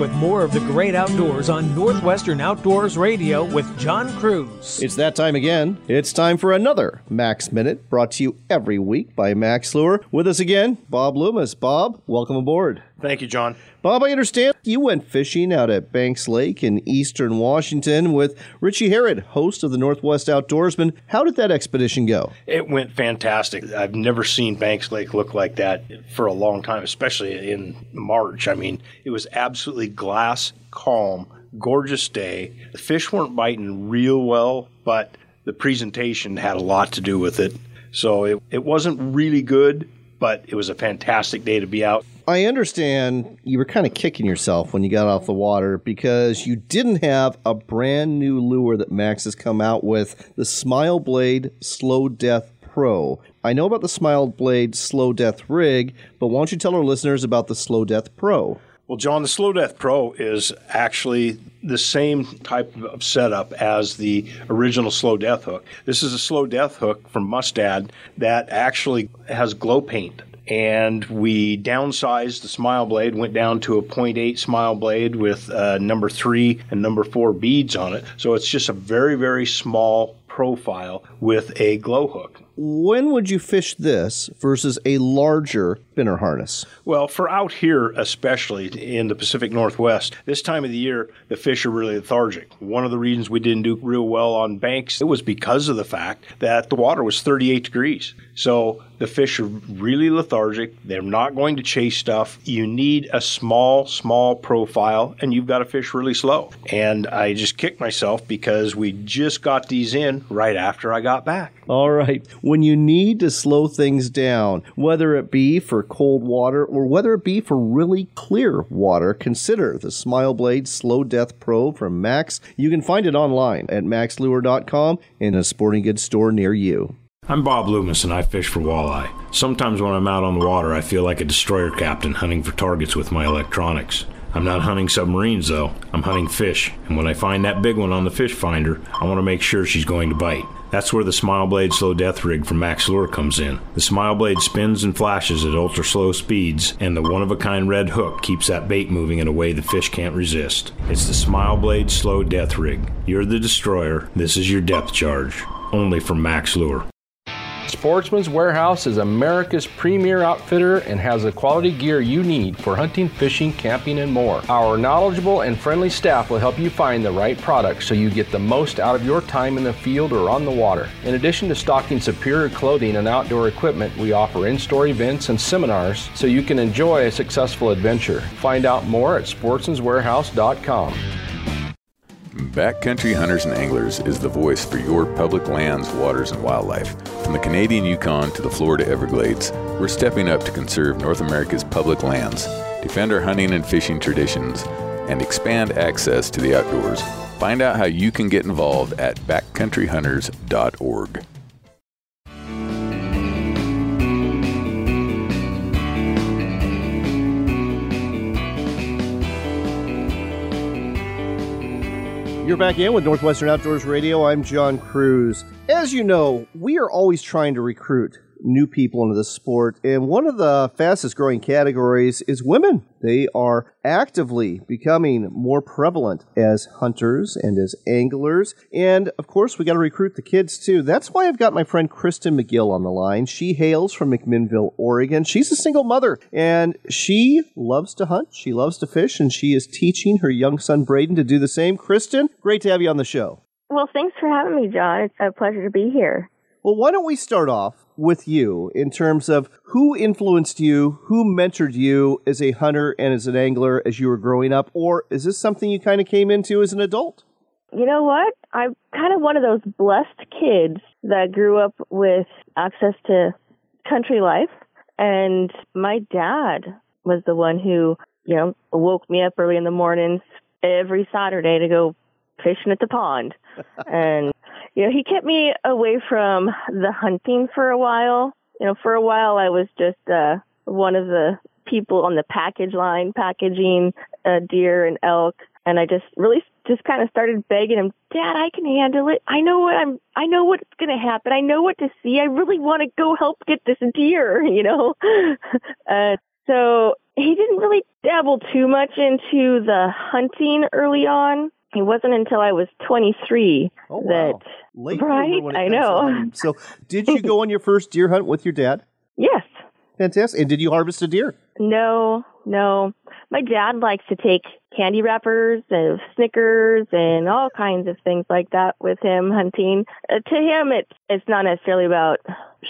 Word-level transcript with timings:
with 0.00 0.10
more 0.12 0.42
of 0.42 0.52
the 0.52 0.60
great 0.60 0.94
outdoors 0.94 1.50
on 1.50 1.74
Northwestern 1.74 2.40
Outdoors 2.40 2.96
Radio 2.96 3.44
with 3.44 3.78
John 3.78 4.10
Cruz. 4.18 4.80
It's 4.82 4.96
that 4.96 5.14
time 5.14 5.34
again. 5.34 5.76
It's 5.88 6.14
time 6.14 6.38
for 6.38 6.52
another 6.52 7.02
Max 7.10 7.52
Minute 7.52 7.90
brought 7.90 8.12
to 8.12 8.22
you 8.22 8.36
every 8.48 8.78
week 8.78 9.14
by 9.14 9.34
Max 9.34 9.74
Lure. 9.74 10.00
With 10.10 10.26
us 10.26 10.40
again, 10.40 10.78
Bob 10.88 11.18
Loomis. 11.18 11.54
Bob, 11.54 12.00
welcome 12.06 12.36
aboard. 12.36 12.82
Thank 13.00 13.20
you, 13.20 13.26
John. 13.26 13.56
Bob, 13.82 14.02
I 14.02 14.10
understand 14.12 14.54
you 14.62 14.78
went 14.78 15.06
fishing 15.06 15.54
out 15.54 15.70
at 15.70 15.90
Banks 15.90 16.28
Lake 16.28 16.62
in 16.62 16.86
eastern 16.86 17.38
Washington 17.38 18.12
with 18.12 18.38
Richie 18.60 18.90
Herod, 18.90 19.20
host 19.20 19.64
of 19.64 19.70
the 19.70 19.78
Northwest 19.78 20.28
Outdoorsman. 20.28 20.92
How 21.06 21.24
did 21.24 21.36
that 21.36 21.50
expedition 21.50 22.04
go? 22.04 22.32
It 22.46 22.68
went 22.68 22.92
fantastic. 22.92 23.64
I've 23.72 23.94
never 23.94 24.22
seen 24.22 24.56
Banks 24.56 24.92
Lake 24.92 25.14
look 25.14 25.32
like 25.32 25.56
that 25.56 25.84
for 26.10 26.26
a 26.26 26.32
long 26.32 26.62
time, 26.62 26.82
especially 26.82 27.50
in 27.50 27.74
March. 27.92 28.48
I 28.48 28.54
mean, 28.54 28.82
it 29.04 29.10
was 29.10 29.26
absolutely 29.32 29.88
glass 29.90 30.52
calm, 30.70 31.26
gorgeous 31.58 32.08
day. 32.08 32.52
The 32.72 32.78
fish 32.78 33.12
weren't 33.12 33.36
biting 33.36 33.88
real 33.88 34.22
well, 34.22 34.68
but 34.84 35.16
the 35.44 35.52
presentation 35.52 36.36
had 36.36 36.56
a 36.56 36.60
lot 36.60 36.92
to 36.92 37.00
do 37.00 37.18
with 37.18 37.40
it. 37.40 37.54
So 37.92 38.24
it, 38.24 38.42
it 38.50 38.64
wasn't 38.64 39.14
really 39.14 39.42
good, 39.42 39.90
but 40.18 40.44
it 40.48 40.54
was 40.54 40.68
a 40.68 40.74
fantastic 40.74 41.44
day 41.44 41.60
to 41.60 41.66
be 41.66 41.84
out. 41.84 42.04
I 42.28 42.44
understand 42.44 43.38
you 43.42 43.58
were 43.58 43.64
kind 43.64 43.86
of 43.86 43.94
kicking 43.94 44.26
yourself 44.26 44.72
when 44.72 44.84
you 44.84 44.90
got 44.90 45.08
off 45.08 45.26
the 45.26 45.32
water 45.32 45.78
because 45.78 46.46
you 46.46 46.54
didn't 46.54 47.02
have 47.02 47.36
a 47.44 47.54
brand 47.54 48.20
new 48.20 48.40
lure 48.40 48.76
that 48.76 48.92
Max 48.92 49.24
has 49.24 49.34
come 49.34 49.60
out 49.60 49.82
with, 49.82 50.32
the 50.36 50.44
Smile 50.44 51.00
Blade 51.00 51.50
Slow 51.60 52.08
Death 52.08 52.52
Pro. 52.60 53.20
I 53.42 53.52
know 53.52 53.66
about 53.66 53.80
the 53.80 53.88
Smile 53.88 54.28
Blade 54.28 54.76
Slow 54.76 55.12
Death 55.12 55.50
rig, 55.50 55.94
but 56.20 56.28
why 56.28 56.38
don't 56.38 56.52
you 56.52 56.58
tell 56.58 56.76
our 56.76 56.84
listeners 56.84 57.24
about 57.24 57.48
the 57.48 57.56
Slow 57.56 57.84
Death 57.84 58.14
Pro? 58.16 58.60
Well, 58.90 58.96
John, 58.96 59.22
the 59.22 59.28
Slow 59.28 59.52
Death 59.52 59.78
Pro 59.78 60.14
is 60.14 60.52
actually 60.68 61.38
the 61.62 61.78
same 61.78 62.24
type 62.38 62.76
of 62.76 63.04
setup 63.04 63.52
as 63.52 63.98
the 63.98 64.26
original 64.48 64.90
Slow 64.90 65.16
Death 65.16 65.44
hook. 65.44 65.64
This 65.84 66.02
is 66.02 66.12
a 66.12 66.18
Slow 66.18 66.44
Death 66.44 66.74
hook 66.78 67.08
from 67.08 67.28
Mustad 67.28 67.92
that 68.18 68.48
actually 68.48 69.08
has 69.28 69.54
glow 69.54 69.80
paint 69.80 70.22
and 70.48 71.04
we 71.04 71.56
downsized 71.56 72.42
the 72.42 72.48
smile 72.48 72.84
blade, 72.84 73.14
went 73.14 73.32
down 73.32 73.60
to 73.60 73.78
a 73.78 73.82
0.8 73.82 74.36
smile 74.36 74.74
blade 74.74 75.14
with 75.14 75.48
uh, 75.50 75.78
number 75.78 76.08
three 76.08 76.60
and 76.72 76.82
number 76.82 77.04
four 77.04 77.32
beads 77.32 77.76
on 77.76 77.94
it. 77.94 78.04
So 78.16 78.34
it's 78.34 78.48
just 78.48 78.68
a 78.68 78.72
very, 78.72 79.14
very 79.14 79.46
small 79.46 80.16
profile 80.26 81.04
with 81.20 81.52
a 81.60 81.76
glow 81.76 82.08
hook. 82.08 82.42
When 82.56 83.12
would 83.12 83.30
you 83.30 83.38
fish 83.38 83.74
this 83.76 84.28
versus 84.38 84.78
a 84.84 84.98
larger 84.98 85.78
spinner 86.00 86.16
harness? 86.16 86.64
Well, 86.86 87.08
for 87.08 87.28
out 87.28 87.52
here, 87.52 87.90
especially 87.90 88.68
in 88.68 89.08
the 89.08 89.14
Pacific 89.14 89.52
Northwest, 89.52 90.16
this 90.24 90.40
time 90.40 90.64
of 90.64 90.70
the 90.70 90.76
year, 90.78 91.10
the 91.28 91.36
fish 91.36 91.66
are 91.66 91.70
really 91.70 91.96
lethargic. 91.96 92.50
One 92.54 92.86
of 92.86 92.90
the 92.90 92.98
reasons 92.98 93.28
we 93.28 93.38
didn't 93.38 93.64
do 93.64 93.78
real 93.82 94.08
well 94.08 94.34
on 94.34 94.56
banks, 94.56 95.02
it 95.02 95.04
was 95.04 95.20
because 95.20 95.68
of 95.68 95.76
the 95.76 95.84
fact 95.84 96.24
that 96.38 96.70
the 96.70 96.76
water 96.76 97.04
was 97.04 97.20
38 97.20 97.64
degrees. 97.64 98.14
So 98.34 98.82
the 98.98 99.06
fish 99.06 99.38
are 99.40 99.44
really 99.44 100.08
lethargic. 100.08 100.74
They're 100.84 101.02
not 101.02 101.34
going 101.34 101.56
to 101.56 101.62
chase 101.62 101.98
stuff. 101.98 102.38
You 102.44 102.66
need 102.66 103.10
a 103.12 103.20
small, 103.20 103.86
small 103.86 104.36
profile, 104.36 105.14
and 105.20 105.34
you've 105.34 105.46
got 105.46 105.58
to 105.58 105.66
fish 105.66 105.92
really 105.92 106.14
slow. 106.14 106.50
And 106.72 107.06
I 107.06 107.34
just 107.34 107.58
kicked 107.58 107.80
myself 107.80 108.26
because 108.26 108.74
we 108.74 108.92
just 108.92 109.42
got 109.42 109.68
these 109.68 109.94
in 109.94 110.24
right 110.30 110.56
after 110.56 110.94
I 110.94 111.02
got 111.02 111.26
back. 111.26 111.52
All 111.70 111.92
right. 111.92 112.26
When 112.40 112.64
you 112.64 112.76
need 112.76 113.20
to 113.20 113.30
slow 113.30 113.68
things 113.68 114.10
down, 114.10 114.64
whether 114.74 115.14
it 115.14 115.30
be 115.30 115.60
for 115.60 115.84
cold 115.84 116.24
water 116.24 116.64
or 116.64 116.84
whether 116.84 117.14
it 117.14 117.22
be 117.22 117.40
for 117.40 117.56
really 117.56 118.06
clear 118.16 118.62
water, 118.62 119.14
consider 119.14 119.78
the 119.78 119.92
Smile 119.92 120.34
Blade 120.34 120.66
Slow 120.66 121.04
Death 121.04 121.38
Pro 121.38 121.70
from 121.70 122.00
Max. 122.00 122.40
You 122.56 122.70
can 122.70 122.82
find 122.82 123.06
it 123.06 123.14
online 123.14 123.66
at 123.68 123.84
maxlure.com 123.84 124.98
in 125.20 125.36
a 125.36 125.44
sporting 125.44 125.84
goods 125.84 126.02
store 126.02 126.32
near 126.32 126.52
you. 126.52 126.96
I'm 127.28 127.44
Bob 127.44 127.68
Loomis 127.68 128.02
and 128.02 128.12
I 128.12 128.22
fish 128.22 128.48
for 128.48 128.58
walleye. 128.58 129.08
Sometimes 129.32 129.80
when 129.80 129.92
I'm 129.92 130.08
out 130.08 130.24
on 130.24 130.40
the 130.40 130.44
water, 130.44 130.74
I 130.74 130.80
feel 130.80 131.04
like 131.04 131.20
a 131.20 131.24
destroyer 131.24 131.70
captain 131.70 132.14
hunting 132.14 132.42
for 132.42 132.50
targets 132.50 132.96
with 132.96 133.12
my 133.12 133.26
electronics. 133.26 134.06
I'm 134.34 134.42
not 134.42 134.62
hunting 134.62 134.88
submarines 134.88 135.46
though, 135.46 135.72
I'm 135.92 136.02
hunting 136.02 136.26
fish, 136.26 136.72
and 136.88 136.96
when 136.96 137.06
I 137.06 137.14
find 137.14 137.44
that 137.44 137.62
big 137.62 137.76
one 137.76 137.92
on 137.92 138.04
the 138.04 138.10
fish 138.10 138.34
finder, 138.34 138.80
I 138.92 139.04
want 139.04 139.18
to 139.18 139.22
make 139.22 139.40
sure 139.40 139.64
she's 139.64 139.84
going 139.84 140.08
to 140.08 140.16
bite. 140.16 140.44
That's 140.70 140.92
where 140.92 141.04
the 141.04 141.12
Smile 141.12 141.46
Blade 141.46 141.72
Slow 141.72 141.94
Death 141.94 142.24
Rig 142.24 142.46
from 142.46 142.58
Max 142.58 142.88
Lure 142.88 143.08
comes 143.08 143.40
in. 143.40 143.60
The 143.74 143.80
Smile 143.80 144.14
Blade 144.14 144.38
spins 144.38 144.84
and 144.84 144.96
flashes 144.96 145.44
at 145.44 145.54
ultra 145.54 145.84
slow 145.84 146.12
speeds, 146.12 146.74
and 146.80 146.96
the 146.96 147.02
one 147.02 147.22
of 147.22 147.30
a 147.30 147.36
kind 147.36 147.68
red 147.68 147.90
hook 147.90 148.22
keeps 148.22 148.46
that 148.46 148.68
bait 148.68 148.90
moving 148.90 149.18
in 149.18 149.28
a 149.28 149.32
way 149.32 149.52
the 149.52 149.62
fish 149.62 149.88
can't 149.88 150.14
resist. 150.14 150.72
It's 150.88 151.06
the 151.06 151.14
Smile 151.14 151.56
Blade 151.56 151.90
Slow 151.90 152.22
Death 152.22 152.58
Rig. 152.58 152.92
You're 153.06 153.24
the 153.24 153.40
destroyer, 153.40 154.08
this 154.14 154.36
is 154.36 154.50
your 154.50 154.60
depth 154.60 154.92
charge. 154.92 155.42
Only 155.72 156.00
from 156.00 156.22
Max 156.22 156.56
Lure. 156.56 156.86
Sportsman's 157.70 158.28
Warehouse 158.28 158.86
is 158.86 158.98
America's 158.98 159.66
premier 159.66 160.22
outfitter 160.22 160.78
and 160.78 160.98
has 160.98 161.22
the 161.22 161.30
quality 161.30 161.70
gear 161.70 162.00
you 162.00 162.22
need 162.22 162.56
for 162.56 162.74
hunting, 162.74 163.08
fishing, 163.08 163.52
camping, 163.52 164.00
and 164.00 164.12
more. 164.12 164.42
Our 164.48 164.76
knowledgeable 164.76 165.42
and 165.42 165.58
friendly 165.58 165.88
staff 165.88 166.30
will 166.30 166.40
help 166.40 166.58
you 166.58 166.68
find 166.68 167.04
the 167.04 167.12
right 167.12 167.38
product 167.38 167.84
so 167.84 167.94
you 167.94 168.10
get 168.10 168.32
the 168.32 168.38
most 168.38 168.80
out 168.80 168.96
of 168.96 169.06
your 169.06 169.20
time 169.20 169.56
in 169.56 169.64
the 169.64 169.72
field 169.72 170.12
or 170.12 170.28
on 170.28 170.44
the 170.44 170.50
water. 170.50 170.88
In 171.04 171.14
addition 171.14 171.48
to 171.48 171.54
stocking 171.54 172.00
superior 172.00 172.48
clothing 172.48 172.96
and 172.96 173.06
outdoor 173.06 173.46
equipment, 173.46 173.96
we 173.96 174.12
offer 174.12 174.48
in 174.48 174.58
store 174.58 174.88
events 174.88 175.28
and 175.28 175.40
seminars 175.40 176.10
so 176.14 176.26
you 176.26 176.42
can 176.42 176.58
enjoy 176.58 177.06
a 177.06 177.10
successful 177.10 177.70
adventure. 177.70 178.20
Find 178.20 178.66
out 178.66 178.86
more 178.86 179.16
at 179.16 179.24
sportsmanswarehouse.com. 179.24 180.94
Backcountry 182.30 183.12
Hunters 183.12 183.44
and 183.44 183.54
Anglers 183.54 183.98
is 184.00 184.20
the 184.20 184.28
voice 184.28 184.64
for 184.64 184.78
your 184.78 185.04
public 185.04 185.48
lands, 185.48 185.90
waters, 185.90 186.30
and 186.30 186.40
wildlife. 186.40 186.96
From 187.24 187.32
the 187.32 187.40
Canadian 187.40 187.84
Yukon 187.84 188.30
to 188.32 188.42
the 188.42 188.50
Florida 188.50 188.86
Everglades, 188.86 189.50
we're 189.80 189.88
stepping 189.88 190.28
up 190.28 190.44
to 190.44 190.52
conserve 190.52 191.00
North 191.00 191.20
America's 191.20 191.64
public 191.64 192.04
lands. 192.04 192.46
defend 192.82 193.12
our 193.12 193.20
hunting 193.20 193.52
and 193.52 193.66
fishing 193.66 193.98
traditions, 193.98 194.62
and 195.08 195.20
expand 195.20 195.72
access 195.72 196.30
to 196.30 196.40
the 196.40 196.54
outdoors. 196.54 197.02
Find 197.38 197.60
out 197.60 197.76
how 197.76 197.86
you 197.86 198.12
can 198.12 198.28
get 198.28 198.46
involved 198.46 198.92
at 198.94 199.18
backcountryhunters.org. 199.22 201.24
You're 212.50 212.56
back 212.56 212.80
in 212.80 212.92
with 212.92 213.04
Northwestern 213.04 213.48
Outdoors 213.48 213.84
Radio. 213.84 214.26
I'm 214.26 214.42
John 214.42 214.76
Cruz. 214.76 215.44
As 215.68 215.92
you 215.92 216.02
know, 216.02 216.48
we 216.56 216.78
are 216.78 216.90
always 216.90 217.22
trying 217.22 217.54
to 217.54 217.60
recruit 217.60 218.18
new 218.42 218.66
people 218.66 219.02
into 219.02 219.14
the 219.14 219.24
sport. 219.24 219.78
And 219.84 220.08
one 220.08 220.26
of 220.26 220.36
the 220.36 220.70
fastest 220.76 221.16
growing 221.16 221.40
categories 221.40 222.22
is 222.22 222.42
women. 222.42 222.84
They 223.02 223.28
are 223.34 223.74
actively 223.84 224.60
becoming 224.68 225.28
more 225.32 225.62
prevalent 225.62 226.24
as 226.36 226.66
hunters 226.80 227.36
and 227.36 227.58
as 227.58 227.74
anglers. 227.86 228.54
And 228.72 229.10
of 229.18 229.26
course, 229.26 229.58
we 229.58 229.64
got 229.64 229.72
to 229.72 229.78
recruit 229.78 230.16
the 230.16 230.22
kids 230.22 230.58
too. 230.58 230.82
That's 230.82 231.10
why 231.10 231.26
I've 231.26 231.38
got 231.38 231.54
my 231.54 231.64
friend 231.64 231.88
Kristen 231.88 232.36
McGill 232.36 232.70
on 232.70 232.82
the 232.82 232.90
line. 232.90 233.26
She 233.26 233.54
hails 233.54 233.92
from 233.92 234.10
McMinnville, 234.10 234.74
Oregon. 234.76 235.24
She's 235.24 235.50
a 235.50 235.56
single 235.56 235.84
mother 235.84 236.18
and 236.32 236.76
she 236.88 237.42
loves 237.56 237.94
to 237.94 238.06
hunt. 238.06 238.28
She 238.32 238.52
loves 238.52 238.78
to 238.78 238.86
fish 238.86 239.20
and 239.20 239.32
she 239.32 239.54
is 239.54 239.66
teaching 239.66 240.18
her 240.18 240.30
young 240.30 240.58
son 240.58 240.84
Braden 240.84 241.16
to 241.16 241.24
do 241.24 241.38
the 241.38 241.48
same. 241.48 241.76
Kristen, 241.76 242.28
great 242.40 242.60
to 242.62 242.70
have 242.70 242.82
you 242.82 242.90
on 242.90 242.96
the 242.96 243.04
show. 243.04 243.42
Well, 243.70 243.88
thanks 243.92 244.16
for 244.18 244.28
having 244.28 244.56
me, 244.56 244.68
John. 244.68 245.02
It's 245.02 245.14
a 245.20 245.32
pleasure 245.32 245.62
to 245.62 245.70
be 245.70 245.90
here. 245.90 246.28
Well, 246.62 246.76
why 246.76 246.90
don't 246.90 247.06
we 247.06 247.16
start 247.16 247.48
off 247.48 247.86
with 247.96 248.28
you 248.28 248.70
in 248.74 248.90
terms 248.90 249.30
of 249.30 249.48
who 249.62 249.96
influenced 249.96 250.60
you, 250.60 250.98
who 251.04 251.24
mentored 251.24 251.72
you 251.72 252.20
as 252.26 252.42
a 252.42 252.50
hunter 252.50 252.94
and 252.98 253.14
as 253.14 253.26
an 253.26 253.34
angler 253.34 253.82
as 253.86 253.98
you 253.98 254.08
were 254.08 254.18
growing 254.18 254.52
up, 254.52 254.70
or 254.74 255.04
is 255.08 255.24
this 255.24 255.38
something 255.38 255.70
you 255.70 255.80
kind 255.80 256.02
of 256.02 256.06
came 256.06 256.30
into 256.30 256.60
as 256.60 256.74
an 256.74 256.80
adult? 256.80 257.24
You 257.72 257.86
know 257.86 258.02
what? 258.02 258.34
I'm 258.52 258.76
kind 258.92 259.14
of 259.14 259.22
one 259.22 259.38
of 259.38 259.42
those 259.42 259.60
blessed 259.78 260.18
kids 260.38 260.82
that 261.04 261.32
grew 261.32 261.58
up 261.58 261.74
with 261.88 262.26
access 262.58 262.94
to 263.06 263.34
country 263.88 264.20
life. 264.20 264.50
And 264.98 265.50
my 265.74 266.00
dad 266.12 266.66
was 267.04 267.22
the 267.24 267.34
one 267.34 267.58
who, 267.58 267.96
you 268.24 268.36
know, 268.36 268.54
woke 268.70 269.08
me 269.08 269.22
up 269.22 269.32
early 269.38 269.56
in 269.56 269.64
the 269.64 269.70
mornings 269.70 270.20
every 270.62 271.08
Saturday 271.10 271.58
to 271.58 271.68
go 271.68 271.96
fishing 272.42 272.70
at 272.70 272.80
the 272.80 272.86
pond. 272.86 273.34
and 273.86 274.32
you 274.74 274.84
know, 274.84 274.92
he 274.92 275.04
kept 275.04 275.24
me 275.24 275.52
away 275.64 276.00
from 276.08 276.46
the 276.68 276.92
hunting 276.92 277.48
for 277.54 277.70
a 277.70 277.78
while. 277.78 278.32
You 278.60 278.66
know, 278.66 278.74
for 278.82 278.94
a 278.94 279.00
while 279.00 279.36
I 279.36 279.48
was 279.48 279.66
just 279.78 279.98
uh 280.08 280.36
one 280.64 280.94
of 280.96 281.06
the 281.06 281.38
people 281.66 282.04
on 282.04 282.16
the 282.16 282.22
package 282.22 282.74
line 282.74 283.12
packaging 283.12 283.94
uh, 284.24 284.40
deer 284.48 284.84
and 284.84 284.98
elk 285.02 285.36
and 285.66 285.78
I 285.78 285.86
just 285.86 286.04
really 286.16 286.42
just 286.66 286.82
kind 286.84 287.02
of 287.02 287.10
started 287.10 287.46
begging 287.48 287.78
him, 287.78 287.92
"Dad, 288.12 288.36
I 288.36 288.50
can 288.50 288.64
handle 288.64 289.08
it. 289.08 289.22
I 289.26 289.40
know 289.40 289.60
what 289.60 289.76
I'm 289.76 290.00
I 290.16 290.26
know 290.26 290.44
what's 290.44 290.68
going 290.78 290.90
to 290.90 290.98
happen. 290.98 291.32
I 291.32 291.40
know 291.40 291.62
what 291.62 291.78
to 291.78 291.90
see. 292.02 292.20
I 292.20 292.24
really 292.24 292.58
want 292.58 292.82
to 292.82 292.88
go 292.96 293.14
help 293.14 293.38
get 293.46 293.64
this 293.64 293.78
deer, 293.94 294.42
you 294.44 294.62
know." 294.62 294.94
uh 295.90 296.16
so 296.46 296.94
he 297.16 297.34
didn't 297.34 297.58
really 297.58 297.84
dabble 298.02 298.38
too 298.52 298.66
much 298.66 298.90
into 298.96 299.60
the 299.64 299.92
hunting 299.94 300.64
early 300.72 301.06
on 301.06 301.50
it 301.74 301.82
wasn't 301.82 302.14
until 302.14 302.40
I 302.40 302.52
was 302.52 302.68
23 302.86 303.70
oh, 303.90 304.02
that 304.02 304.34
wow. 304.34 304.40
Late 304.74 305.02
right. 305.02 305.56
I 305.56 305.68
know. 305.68 306.30
So, 306.32 306.56
did 306.88 307.08
you 307.08 307.20
go 307.20 307.40
on 307.42 307.50
your 307.50 307.58
first 307.58 307.90
deer 307.90 308.08
hunt 308.08 308.26
with 308.26 308.44
your 308.44 308.52
dad? 308.52 308.84
Yes. 309.16 309.42
Fantastic. 309.98 310.40
And 310.40 310.48
did 310.48 310.60
you 310.60 310.70
harvest 310.70 311.02
a 311.02 311.08
deer? 311.08 311.34
No, 311.58 312.24
no. 312.46 312.92
My 313.30 313.42
dad 313.42 313.76
likes 313.76 314.04
to 314.08 314.16
take 314.16 314.42
candy 314.74 315.02
wrappers 315.02 315.62
and 315.70 316.00
Snickers 316.14 316.86
and 316.92 317.28
all 317.28 317.50
kinds 317.54 317.88
of 317.88 317.96
things 318.04 318.24
like 318.30 318.50
that 318.50 318.76
with 318.80 318.98
him 319.02 319.30
hunting. 319.30 319.84
Uh, 320.08 320.20
to 320.26 320.36
him, 320.36 320.72
it's 320.72 320.90
it's 321.08 321.28
not 321.28 321.42
necessarily 321.42 321.84
about 321.84 322.18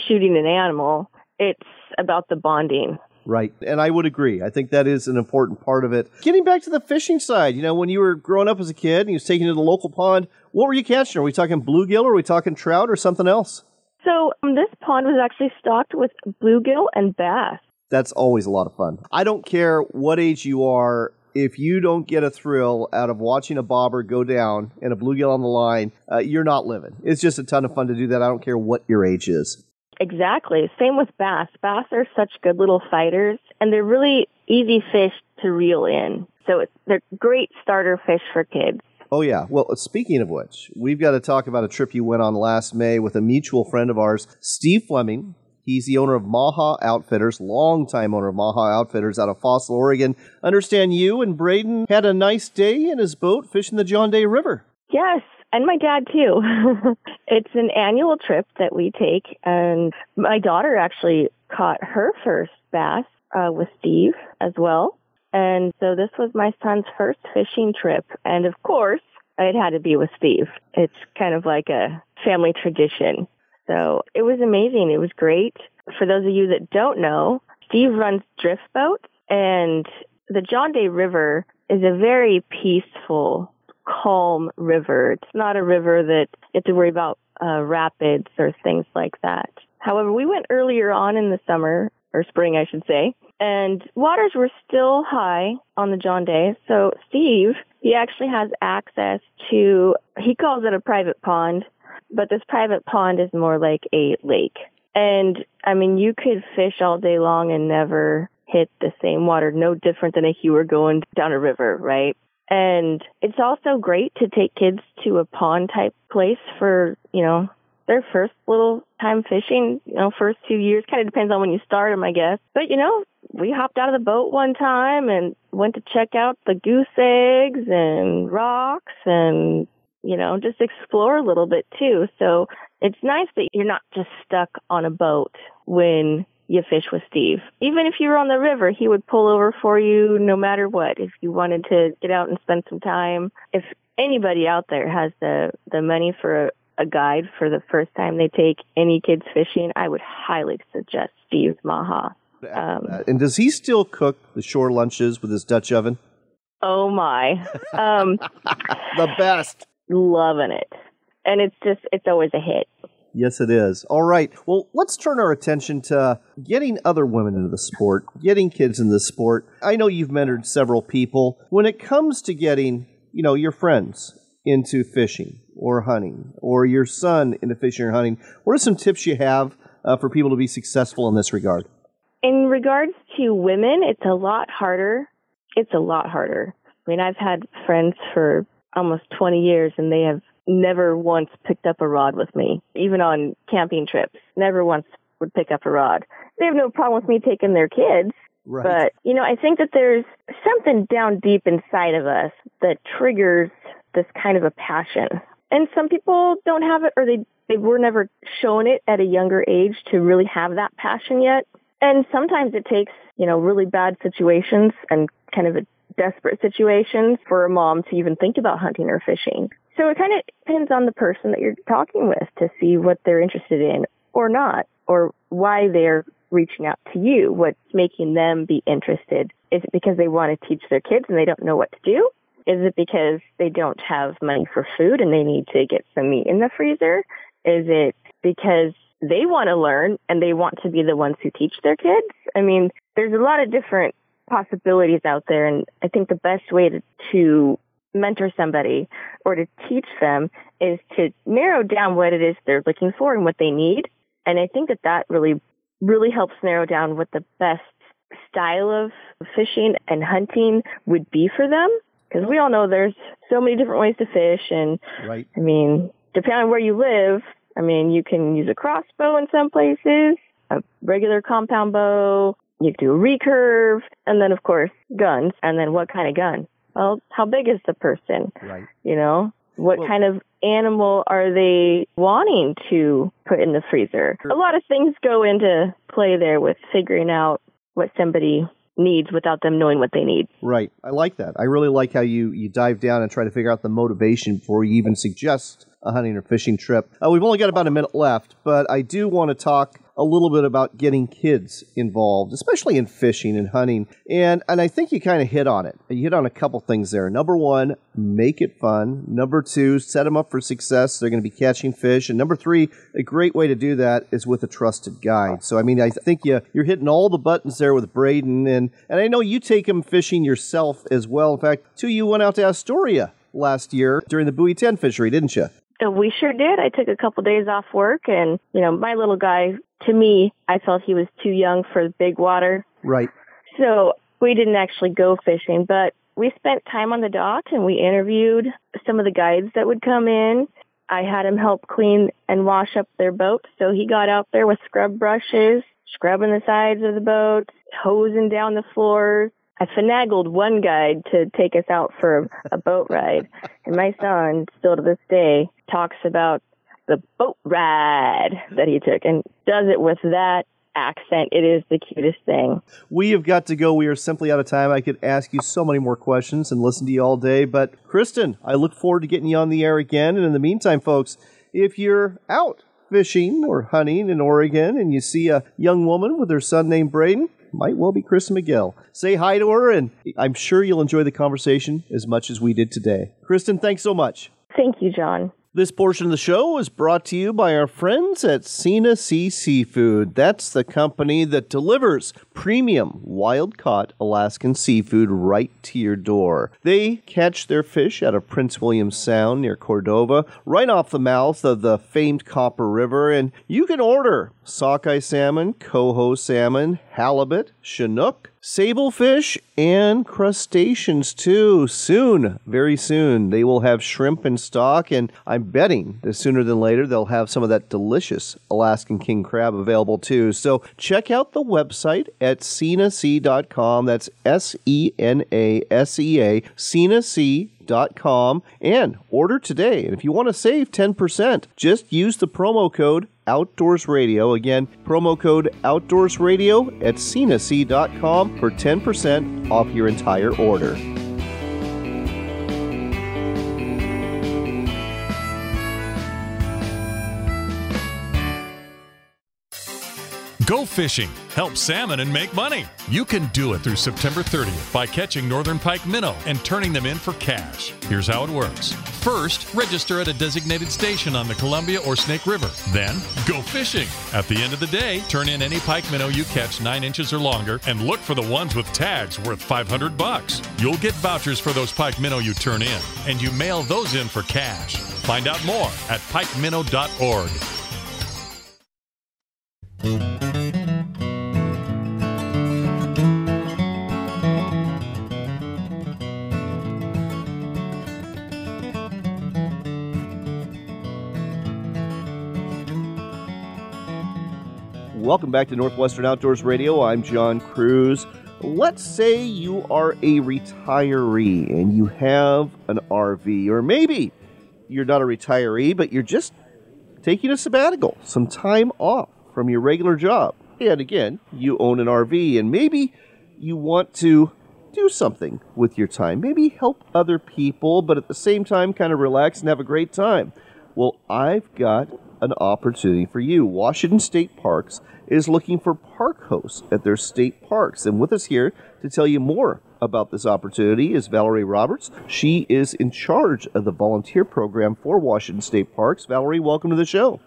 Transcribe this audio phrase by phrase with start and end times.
[0.08, 1.10] shooting an animal.
[1.38, 1.60] It's
[1.98, 3.52] about the bonding Right.
[3.66, 4.42] And I would agree.
[4.42, 6.10] I think that is an important part of it.
[6.22, 8.74] Getting back to the fishing side, you know, when you were growing up as a
[8.74, 11.20] kid and you was taken to the local pond, what were you catching?
[11.20, 13.64] Are we talking bluegill or are we talking trout or something else?
[14.04, 16.10] So um, this pond was actually stocked with
[16.42, 17.60] bluegill and bass.
[17.90, 18.98] That's always a lot of fun.
[19.12, 21.12] I don't care what age you are.
[21.34, 24.96] If you don't get a thrill out of watching a bobber go down and a
[24.96, 26.96] bluegill on the line, uh, you're not living.
[27.04, 28.22] It's just a ton of fun to do that.
[28.22, 29.64] I don't care what your age is.
[30.00, 30.70] Exactly.
[30.78, 31.48] Same with bass.
[31.62, 36.26] Bass are such good little fighters, and they're really easy fish to reel in.
[36.46, 38.80] So it's, they're great starter fish for kids.
[39.12, 39.44] Oh, yeah.
[39.50, 42.74] Well, speaking of which, we've got to talk about a trip you went on last
[42.74, 45.34] May with a mutual friend of ours, Steve Fleming.
[45.64, 50.16] He's the owner of Maha Outfitters, longtime owner of Maha Outfitters out of Fossil, Oregon.
[50.42, 54.24] Understand you and Braden had a nice day in his boat fishing the John Day
[54.24, 54.64] River.
[54.90, 55.20] Yes,
[55.52, 56.96] and my dad too.
[57.26, 63.04] it's an annual trip that we take, and my daughter actually caught her first bass
[63.34, 64.98] uh, with Steve as well.
[65.32, 69.00] And so this was my son's first fishing trip, and of course,
[69.38, 70.48] it had to be with Steve.
[70.74, 73.26] It's kind of like a family tradition.
[73.66, 74.90] So it was amazing.
[74.90, 75.56] It was great.
[75.98, 79.86] For those of you that don't know, Steve runs drift boats, and
[80.28, 83.52] the John Day River is a very peaceful
[83.84, 85.12] calm river.
[85.12, 89.14] It's not a river that you have to worry about uh, rapids or things like
[89.22, 89.50] that.
[89.78, 94.32] However, we went earlier on in the summer, or spring, I should say, and waters
[94.34, 96.56] were still high on the John Day.
[96.68, 101.64] So Steve, he actually has access to, he calls it a private pond,
[102.10, 104.56] but this private pond is more like a lake.
[104.94, 109.52] And I mean, you could fish all day long and never hit the same water,
[109.52, 112.16] no different than if you were going down a river, right?
[112.50, 117.48] And it's also great to take kids to a pond type place for, you know,
[117.86, 120.84] their first little time fishing, you know, first two years.
[120.90, 122.38] Kind of depends on when you start them, I guess.
[122.54, 126.14] But, you know, we hopped out of the boat one time and went to check
[126.14, 129.68] out the goose eggs and rocks and,
[130.02, 132.08] you know, just explore a little bit too.
[132.18, 132.48] So
[132.80, 135.34] it's nice that you're not just stuck on a boat
[135.66, 137.38] when you fish with Steve.
[137.60, 140.68] Even if you were on the river, he would pull over for you no matter
[140.68, 140.98] what.
[140.98, 143.62] If you wanted to get out and spend some time, if
[143.96, 148.18] anybody out there has the the money for a, a guide for the first time
[148.18, 152.16] they take any kids fishing, I would highly suggest Steve's Maha.
[152.52, 155.98] Um, and does he still cook the shore lunches with his Dutch oven?
[156.62, 158.16] Oh my, um,
[158.96, 159.68] the best!
[159.88, 160.72] Loving it,
[161.24, 162.66] and it's just it's always a hit.
[163.12, 163.84] Yes, it is.
[163.84, 164.32] All right.
[164.46, 168.88] Well, let's turn our attention to getting other women into the sport, getting kids in
[168.90, 169.46] the sport.
[169.62, 171.38] I know you've mentored several people.
[171.50, 176.86] When it comes to getting, you know, your friends into fishing or hunting, or your
[176.86, 180.36] son into fishing or hunting, what are some tips you have uh, for people to
[180.36, 181.66] be successful in this regard?
[182.22, 185.08] In regards to women, it's a lot harder.
[185.56, 186.54] It's a lot harder.
[186.66, 191.66] I mean, I've had friends for almost 20 years and they have never once picked
[191.66, 194.18] up a rod with me, even on camping trips.
[194.36, 194.84] Never once
[195.20, 196.04] would pick up a rod.
[196.38, 198.10] They have no problem with me taking their kids.
[198.46, 198.64] Right.
[198.64, 200.04] But, you know, I think that there's
[200.44, 202.32] something down deep inside of us
[202.62, 203.50] that triggers
[203.94, 205.08] this kind of a passion.
[205.50, 208.08] And some people don't have it or they, they were never
[208.40, 211.46] shown it at a younger age to really have that passion yet.
[211.82, 217.18] And sometimes it takes, you know, really bad situations and kind of a desperate situations
[217.28, 219.50] for a mom to even think about hunting or fishing.
[219.76, 222.98] So it kind of depends on the person that you're talking with to see what
[223.04, 228.44] they're interested in or not, or why they're reaching out to you, what's making them
[228.44, 229.32] be interested.
[229.50, 231.78] Is it because they want to teach their kids and they don't know what to
[231.84, 232.10] do?
[232.46, 236.10] Is it because they don't have money for food and they need to get some
[236.10, 237.04] meat in the freezer?
[237.44, 241.30] Is it because they want to learn and they want to be the ones who
[241.30, 242.06] teach their kids?
[242.34, 243.94] I mean, there's a lot of different
[244.28, 245.46] possibilities out there.
[245.46, 247.58] And I think the best way to, to
[247.94, 248.88] mentor somebody
[249.24, 253.24] or to teach them is to narrow down what it is they're looking for and
[253.24, 253.88] what they need.
[254.26, 255.40] And I think that that really,
[255.80, 257.62] really helps narrow down what the best
[258.28, 258.92] style of
[259.34, 261.68] fishing and hunting would be for them.
[262.08, 262.94] Because we all know there's
[263.28, 264.50] so many different ways to fish.
[264.50, 265.26] And right.
[265.36, 267.22] I mean, depending on where you live,
[267.56, 270.16] I mean, you can use a crossbow in some places,
[270.50, 275.32] a regular compound bow, you can do a recurve, and then of course guns.
[275.42, 276.46] And then what kind of gun?
[276.74, 278.32] Well, how big is the person?
[278.42, 278.64] Right.
[278.82, 284.16] You know, what Well- kind of animal are they wanting to put in the freezer?
[284.24, 287.40] A lot of things go into play there with figuring out
[287.74, 290.26] what somebody needs without them knowing what they need.
[290.40, 290.72] Right.
[290.82, 291.34] I like that.
[291.38, 294.38] I really like how you, you dive down and try to figure out the motivation
[294.38, 296.90] before you even suggest a hunting or fishing trip.
[297.04, 300.04] Uh, we've only got about a minute left, but I do want to talk a
[300.04, 303.86] little bit about getting kids involved, especially in fishing and hunting.
[304.08, 305.78] And and I think you kind of hit on it.
[305.88, 307.10] You hit on a couple things there.
[307.10, 309.04] Number one, make it fun.
[309.06, 310.98] Number two, set them up for success.
[310.98, 312.08] They're going to be catching fish.
[312.08, 315.44] And number three, a great way to do that is with a trusted guide.
[315.44, 318.70] So I mean, I think you you're hitting all the buttons there with Braden, and
[318.88, 321.34] and I know you take him fishing yourself as well.
[321.34, 325.10] In fact, two you went out to Astoria last year during the Buoy 10 fishery,
[325.10, 325.48] didn't you?
[325.88, 326.58] We sure did.
[326.58, 329.54] I took a couple days off work and, you know, my little guy,
[329.86, 332.64] to me, I felt he was too young for the big water.
[332.82, 333.08] Right.
[333.58, 337.74] So we didn't actually go fishing, but we spent time on the dock and we
[337.74, 338.46] interviewed
[338.86, 340.48] some of the guides that would come in.
[340.88, 343.46] I had him help clean and wash up their boat.
[343.58, 345.62] So he got out there with scrub brushes,
[345.94, 347.48] scrubbing the sides of the boat,
[347.82, 349.30] hosing down the floors.
[349.58, 353.28] I finagled one guide to take us out for a, a boat ride.
[353.66, 356.42] And my son, still to this day, talks about
[356.90, 360.42] the boat ride that he took and does it with that
[360.74, 361.28] accent.
[361.30, 362.60] It is the cutest thing.
[362.90, 363.72] We have got to go.
[363.74, 364.72] We are simply out of time.
[364.72, 367.44] I could ask you so many more questions and listen to you all day.
[367.44, 370.16] But, Kristen, I look forward to getting you on the air again.
[370.16, 371.16] And in the meantime, folks,
[371.52, 376.28] if you're out fishing or hunting in Oregon and you see a young woman with
[376.30, 378.74] her son named Braden, might well be Kristen McGill.
[378.92, 382.52] Say hi to her, and I'm sure you'll enjoy the conversation as much as we
[382.52, 383.12] did today.
[383.22, 384.30] Kristen, thanks so much.
[384.56, 385.32] Thank you, John.
[385.52, 389.28] This portion of the show is brought to you by our friends at Sena Sea
[389.28, 390.14] Seafood.
[390.14, 396.52] That's the company that delivers premium wild caught Alaskan seafood right to your door.
[396.62, 401.44] They catch their fish out of Prince William Sound near Cordova, right off the mouth
[401.44, 408.30] of the famed Copper River, and you can order sockeye salmon, coho salmon, halibut, chinook,
[408.42, 411.66] sablefish, and crustaceans too.
[411.66, 416.60] Soon, very soon, they will have shrimp in stock, and I'm betting that sooner than
[416.60, 420.32] later they'll have some of that delicious Alaskan king crab available too.
[420.32, 423.86] So check out the website at senasea.com.
[423.86, 427.59] That's S E N A S E A, senasea.com,
[428.60, 429.84] and order today.
[429.84, 434.34] And if you want to save 10%, just use the promo code Outdoors Radio.
[434.34, 440.76] Again, promo code Outdoors Radio at senasea.com for 10% off your entire order.
[450.50, 452.64] Go fishing, help salmon, and make money.
[452.88, 456.86] You can do it through September 30th by catching northern pike minnow and turning them
[456.86, 457.70] in for cash.
[457.84, 458.72] Here's how it works.
[458.72, 462.50] First, register at a designated station on the Columbia or Snake River.
[462.72, 462.96] Then,
[463.28, 463.86] go fishing.
[464.12, 467.12] At the end of the day, turn in any pike minnow you catch 9 inches
[467.12, 470.42] or longer and look for the ones with tags worth 500 bucks.
[470.58, 474.08] You'll get vouchers for those pike minnow you turn in, and you mail those in
[474.08, 474.74] for cash.
[474.74, 477.59] Find out more at pikeminnow.org.
[479.82, 480.10] Welcome
[495.30, 496.82] back to Northwestern Outdoors Radio.
[496.82, 498.06] I'm John Kruse.
[498.42, 504.12] Let's say you are a retiree and you have an RV, or maybe
[504.68, 506.34] you're not a retiree, but you're just
[507.02, 510.34] taking a sabbatical, some time off from your regular job.
[510.60, 512.92] And again, you own an RV and maybe
[513.38, 514.32] you want to
[514.72, 516.20] do something with your time.
[516.20, 519.64] Maybe help other people, but at the same time, kind of relax and have a
[519.64, 520.32] great time.
[520.74, 521.88] Well, I've got
[522.20, 523.44] an opportunity for you.
[523.44, 527.84] Washington State Parks is looking for park hosts at their state parks.
[527.84, 531.90] And with us here to tell you more about this opportunity is Valerie Roberts.
[532.06, 536.04] She is in charge of the volunteer program for Washington State Parks.
[536.04, 537.20] Valerie, welcome to the show.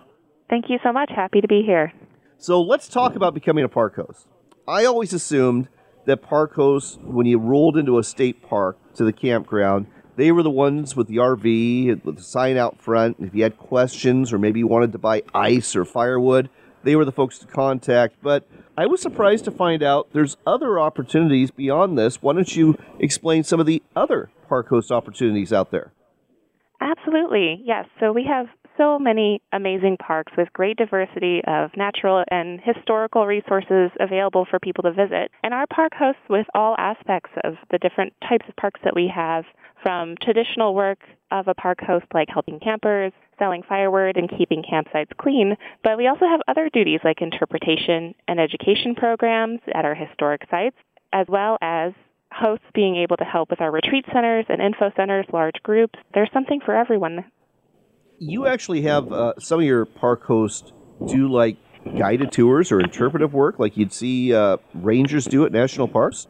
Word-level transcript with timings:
Thank 0.53 0.69
you 0.69 0.77
so 0.83 0.93
much. 0.93 1.09
Happy 1.09 1.41
to 1.41 1.47
be 1.47 1.63
here. 1.65 1.91
So 2.37 2.61
let's 2.61 2.87
talk 2.87 3.15
about 3.15 3.33
becoming 3.33 3.63
a 3.63 3.67
park 3.67 3.95
host. 3.95 4.27
I 4.67 4.85
always 4.85 5.11
assumed 5.11 5.67
that 6.05 6.21
park 6.21 6.53
hosts, 6.53 6.99
when 7.01 7.25
you 7.25 7.39
rolled 7.39 7.75
into 7.75 7.97
a 7.97 8.03
state 8.03 8.43
park 8.43 8.77
to 8.93 9.03
the 9.03 9.11
campground, 9.11 9.87
they 10.15 10.31
were 10.31 10.43
the 10.43 10.51
ones 10.51 10.95
with 10.95 11.07
the 11.07 11.15
RV, 11.15 12.05
with 12.05 12.17
the 12.17 12.21
sign 12.21 12.55
out 12.55 12.79
front. 12.79 13.17
If 13.19 13.33
you 13.33 13.41
had 13.41 13.57
questions 13.57 14.31
or 14.31 14.37
maybe 14.37 14.59
you 14.59 14.67
wanted 14.67 14.91
to 14.91 14.99
buy 14.99 15.23
ice 15.33 15.75
or 15.75 15.85
firewood, 15.85 16.51
they 16.83 16.95
were 16.95 17.03
the 17.03 17.11
folks 17.11 17.39
to 17.39 17.47
contact. 17.47 18.17
But 18.21 18.47
I 18.77 18.85
was 18.85 19.01
surprised 19.01 19.45
to 19.45 19.51
find 19.51 19.81
out 19.81 20.09
there's 20.13 20.37
other 20.45 20.79
opportunities 20.79 21.49
beyond 21.49 21.97
this. 21.97 22.21
Why 22.21 22.33
don't 22.33 22.55
you 22.55 22.77
explain 22.99 23.43
some 23.43 23.59
of 23.59 23.65
the 23.65 23.81
other 23.95 24.29
park 24.47 24.67
host 24.67 24.91
opportunities 24.91 25.51
out 25.51 25.71
there? 25.71 25.93
Absolutely, 26.79 27.59
yes. 27.65 27.87
So 27.99 28.11
we 28.11 28.25
have 28.29 28.45
so 28.77 28.97
many 28.97 29.41
amazing 29.51 29.97
parks 29.97 30.33
with 30.37 30.51
great 30.53 30.77
diversity 30.77 31.41
of 31.45 31.71
natural 31.75 32.23
and 32.29 32.59
historical 32.61 33.25
resources 33.25 33.91
available 33.99 34.45
for 34.49 34.59
people 34.59 34.83
to 34.83 34.91
visit. 34.91 35.31
And 35.43 35.53
our 35.53 35.67
park 35.67 35.93
hosts 35.93 36.21
with 36.29 36.47
all 36.53 36.75
aspects 36.77 37.31
of 37.43 37.55
the 37.71 37.77
different 37.77 38.13
types 38.27 38.45
of 38.47 38.55
parks 38.55 38.81
that 38.83 38.95
we 38.95 39.11
have 39.13 39.45
from 39.81 40.15
traditional 40.21 40.73
work 40.73 40.99
of 41.31 41.47
a 41.47 41.53
park 41.53 41.79
host 41.81 42.05
like 42.13 42.29
helping 42.29 42.59
campers, 42.59 43.11
selling 43.37 43.63
firewood, 43.67 44.17
and 44.17 44.29
keeping 44.29 44.63
campsites 44.63 45.15
clean, 45.17 45.57
but 45.83 45.97
we 45.97 46.07
also 46.07 46.25
have 46.25 46.41
other 46.47 46.69
duties 46.69 46.99
like 47.03 47.21
interpretation 47.21 48.13
and 48.27 48.39
education 48.39 48.95
programs 48.95 49.59
at 49.73 49.85
our 49.85 49.95
historic 49.95 50.41
sites, 50.49 50.77
as 51.11 51.27
well 51.27 51.57
as 51.61 51.91
hosts 52.31 52.65
being 52.73 52.95
able 52.95 53.17
to 53.17 53.23
help 53.23 53.49
with 53.49 53.61
our 53.61 53.71
retreat 53.71 54.05
centers 54.13 54.45
and 54.49 54.61
info 54.61 54.91
centers, 54.95 55.25
large 55.33 55.61
groups. 55.63 55.99
There's 56.13 56.31
something 56.33 56.61
for 56.63 56.75
everyone. 56.75 57.25
You 58.25 58.47
actually 58.47 58.81
have 58.83 59.11
uh, 59.11 59.33
some 59.39 59.59
of 59.59 59.65
your 59.65 59.85
park 59.85 60.23
hosts 60.23 60.71
do 61.07 61.27
like 61.31 61.57
guided 61.97 62.31
tours 62.31 62.71
or 62.71 62.79
interpretive 62.79 63.33
work 63.33 63.59
like 63.59 63.75
you'd 63.75 63.93
see 63.93 64.33
uh, 64.33 64.57
rangers 64.73 65.25
do 65.25 65.45
at 65.45 65.51
national 65.51 65.87
parks? 65.87 66.27